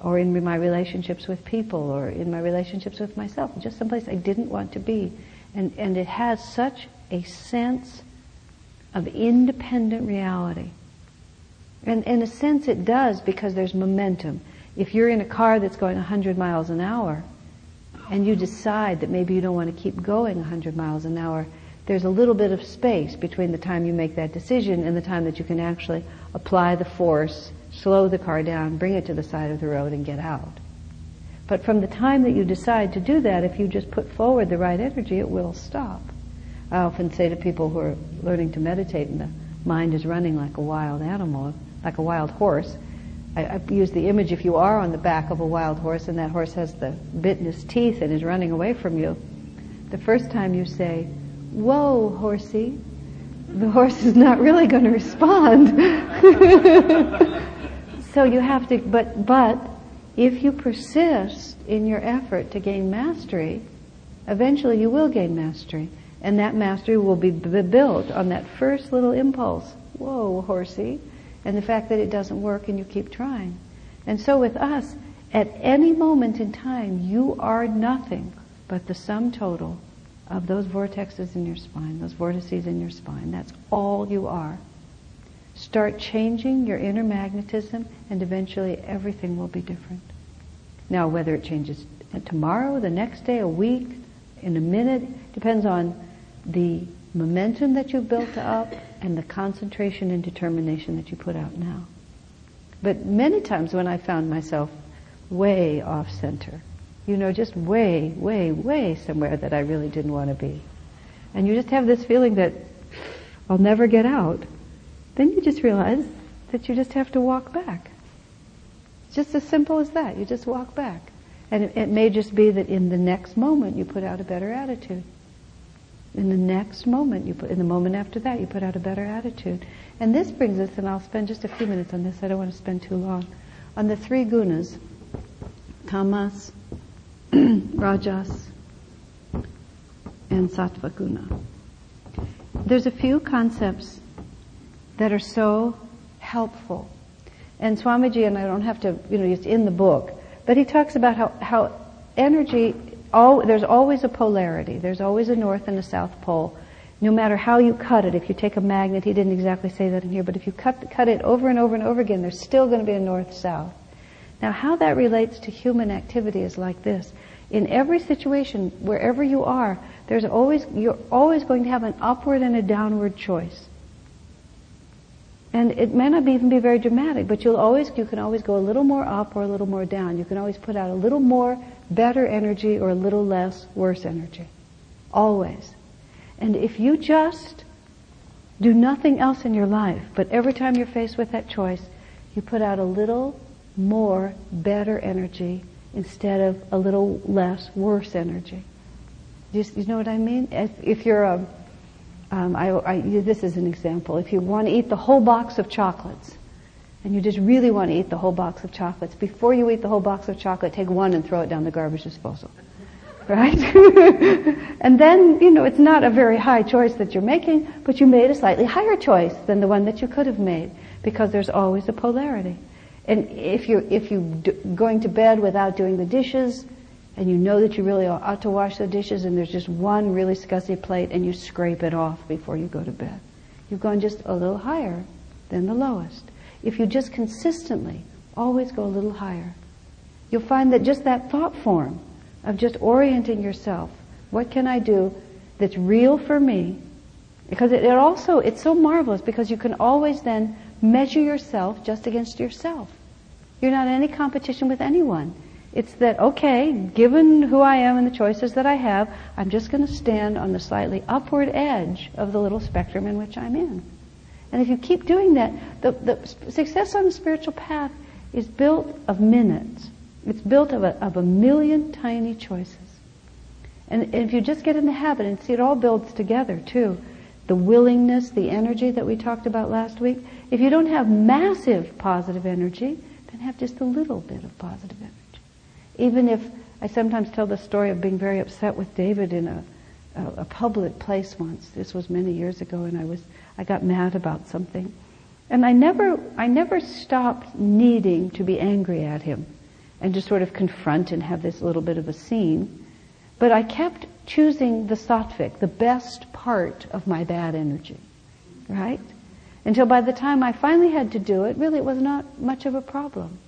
[0.00, 4.14] or in my relationships with people or in my relationships with myself, just someplace I
[4.14, 5.12] didn't want to be.
[5.54, 8.02] And, and it has such a sense
[8.92, 10.70] of independent reality.
[11.84, 14.40] And in a sense it does because there's momentum.
[14.76, 17.22] If you're in a car that's going 100 miles an hour
[18.10, 21.46] and you decide that maybe you don't want to keep going 100 miles an hour,
[21.86, 25.02] there's a little bit of space between the time you make that decision and the
[25.02, 26.02] time that you can actually
[26.32, 29.92] apply the force, slow the car down, bring it to the side of the road
[29.92, 30.48] and get out.
[31.46, 34.48] But from the time that you decide to do that, if you just put forward
[34.48, 36.00] the right energy, it will stop.
[36.70, 39.28] I often say to people who are learning to meditate and the
[39.66, 41.52] mind is running like a wild animal,
[41.84, 42.74] like a wild horse,
[43.36, 46.08] I, I use the image if you are on the back of a wild horse
[46.08, 49.16] and that horse has the bit in his teeth and is running away from you,
[49.90, 51.08] the first time you say,
[51.54, 52.78] whoa, horsey,
[53.48, 55.68] the horse is not really going to respond.
[58.12, 59.58] so you have to, but, but
[60.16, 63.62] if you persist in your effort to gain mastery,
[64.26, 65.88] eventually you will gain mastery.
[66.20, 69.74] And that mastery will be b- built on that first little impulse.
[69.98, 71.00] Whoa, horsey.
[71.44, 73.58] And the fact that it doesn't work and you keep trying.
[74.06, 74.94] And so with us,
[75.32, 78.32] at any moment in time, you are nothing
[78.66, 79.78] but the sum total
[80.28, 83.30] of those vortexes in your spine, those vortices in your spine.
[83.30, 84.58] That's all you are.
[85.54, 90.02] Start changing your inner magnetism and eventually everything will be different.
[90.90, 91.84] Now, whether it changes
[92.26, 93.88] tomorrow, the next day, a week,
[94.42, 95.98] in a minute, depends on
[96.44, 101.56] the momentum that you built up and the concentration and determination that you put out
[101.56, 101.86] now.
[102.82, 104.70] But many times when I found myself
[105.30, 106.60] way off center,
[107.06, 110.60] you know, just way, way, way somewhere that I really didn't want to be.
[111.34, 112.52] And you just have this feeling that
[113.48, 114.42] I'll never get out.
[115.16, 116.04] Then you just realize
[116.52, 117.90] that you just have to walk back.
[119.06, 120.16] It's just as simple as that.
[120.16, 121.12] You just walk back.
[121.50, 124.24] And it, it may just be that in the next moment you put out a
[124.24, 125.04] better attitude.
[126.14, 128.78] In the next moment, you put, in the moment after that, you put out a
[128.78, 129.66] better attitude.
[129.98, 132.38] And this brings us, and I'll spend just a few minutes on this, I don't
[132.38, 133.26] want to spend too long,
[133.76, 134.78] on the three gunas,
[135.88, 136.52] tamas,
[137.74, 138.46] rajas,
[140.30, 141.26] and sattva guna.
[142.54, 143.98] There's a few concepts
[144.98, 145.76] that are so
[146.20, 146.88] helpful.
[147.58, 150.12] And Swamiji, and I don't have to, you know, it's in the book,
[150.46, 151.72] but he talks about how, how
[152.16, 152.74] energy,
[153.12, 154.78] all, there's always a polarity.
[154.78, 156.56] There's always a north and a south pole.
[157.00, 159.90] No matter how you cut it, if you take a magnet, he didn't exactly say
[159.90, 162.22] that in here, but if you cut, cut it over and over and over again,
[162.22, 163.72] there's still going to be a north-south.
[164.40, 167.12] Now, how that relates to human activity is like this.
[167.54, 169.78] In every situation, wherever you are,
[170.08, 173.68] there's always, you're always going to have an upward and a downward choice.
[175.52, 178.56] And it may not even be very dramatic, but you'll always, you can always go
[178.56, 180.18] a little more up or a little more down.
[180.18, 181.56] You can always put out a little more
[181.92, 184.48] better energy or a little less worse energy.
[185.12, 185.76] Always.
[186.40, 187.64] And if you just
[188.60, 191.82] do nothing else in your life, but every time you're faced with that choice,
[192.34, 193.38] you put out a little
[193.76, 195.62] more better energy
[195.94, 198.62] instead of a little less worse energy.
[199.52, 200.48] You, you know what I mean?
[200.50, 201.46] If, if you're a,
[202.30, 204.18] um, I, I, this is an example.
[204.18, 206.36] If you want to eat the whole box of chocolates,
[207.04, 209.82] and you just really want to eat the whole box of chocolates, before you eat
[209.82, 212.50] the whole box of chocolate, take one and throw it down the garbage disposal.
[213.26, 213.56] Right?
[214.82, 218.06] and then, you know, it's not a very high choice that you're making, but you
[218.06, 220.72] made a slightly higher choice than the one that you could have made,
[221.02, 222.58] because there's always a polarity.
[223.06, 224.22] And if you're, if you're
[224.74, 226.64] going to bed without doing the dishes,
[227.16, 230.12] and you know that you really ought to wash the dishes and there's just one
[230.12, 233.20] really scuzzy plate and you scrape it off before you go to bed.
[233.70, 235.04] You've gone just a little higher
[235.48, 236.24] than the lowest.
[236.62, 238.02] If you just consistently
[238.36, 239.54] always go a little higher,
[240.30, 242.00] you'll find that just that thought form
[242.42, 243.90] of just orienting yourself,
[244.30, 245.14] what can I do
[245.58, 246.78] that's real for me?
[247.48, 252.06] Because it, it also, it's so marvelous because you can always then measure yourself just
[252.06, 252.90] against yourself.
[253.60, 255.34] You're not in any competition with anyone.
[255.72, 259.70] It's that, okay, given who I am and the choices that I have, I'm just
[259.70, 263.56] going to stand on the slightly upward edge of the little spectrum in which I'm
[263.56, 263.82] in.
[264.52, 267.90] And if you keep doing that, the, the success on the spiritual path
[268.32, 269.88] is built of minutes.
[270.26, 272.76] It's built of a, of a million tiny choices.
[273.88, 276.60] And, and if you just get in the habit and see it all builds together
[276.64, 276.98] too,
[277.46, 280.18] the willingness, the energy that we talked about last week,
[280.54, 284.96] if you don't have massive positive energy, then have just a little bit of positive
[285.00, 285.42] energy.
[285.98, 286.40] Even if
[286.80, 289.64] I sometimes tell the story of being very upset with David in a,
[290.14, 291.70] a, a public place once.
[291.70, 293.20] This was many years ago, and I was
[293.58, 294.94] I got mad about something,
[295.50, 299.46] and I never I never stopped needing to be angry at him,
[300.00, 302.86] and to sort of confront and have this little bit of a scene.
[303.40, 307.98] But I kept choosing the sattvic, the best part of my bad energy,
[308.68, 309.00] right?
[309.64, 312.66] Until by the time I finally had to do it, really it was not much
[312.66, 313.38] of a problem.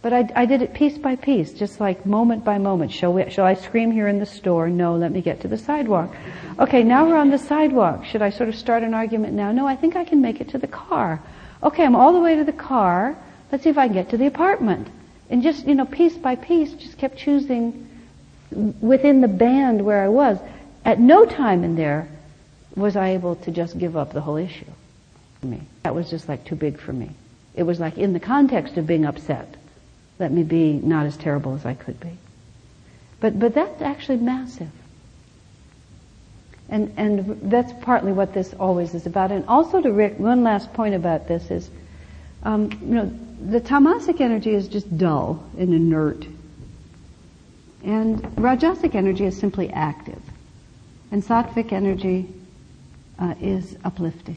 [0.00, 2.92] But I, I, did it piece by piece, just like moment by moment.
[2.92, 4.70] Shall, we, shall I scream here in the store?
[4.70, 6.14] No, let me get to the sidewalk.
[6.58, 8.04] Okay, now we're on the sidewalk.
[8.04, 9.50] Should I sort of start an argument now?
[9.50, 11.20] No, I think I can make it to the car.
[11.62, 13.16] Okay, I'm all the way to the car.
[13.50, 14.88] Let's see if I can get to the apartment.
[15.30, 17.88] And just, you know, piece by piece, just kept choosing
[18.80, 20.38] within the band where I was.
[20.84, 22.08] At no time in there
[22.76, 24.64] was I able to just give up the whole issue.
[25.42, 25.62] Me.
[25.82, 27.10] That was just like too big for me.
[27.54, 29.56] It was like in the context of being upset
[30.18, 32.18] let me be not as terrible as I could be.
[33.20, 34.70] But, but that's actually massive.
[36.68, 39.32] And, and that's partly what this always is about.
[39.32, 41.70] And also to Rick, one last point about this is,
[42.42, 46.26] um, you know, the tamasic energy is just dull and inert.
[47.84, 50.20] And rajasic energy is simply active.
[51.10, 52.28] And sattvic energy
[53.18, 54.36] uh, is uplifting.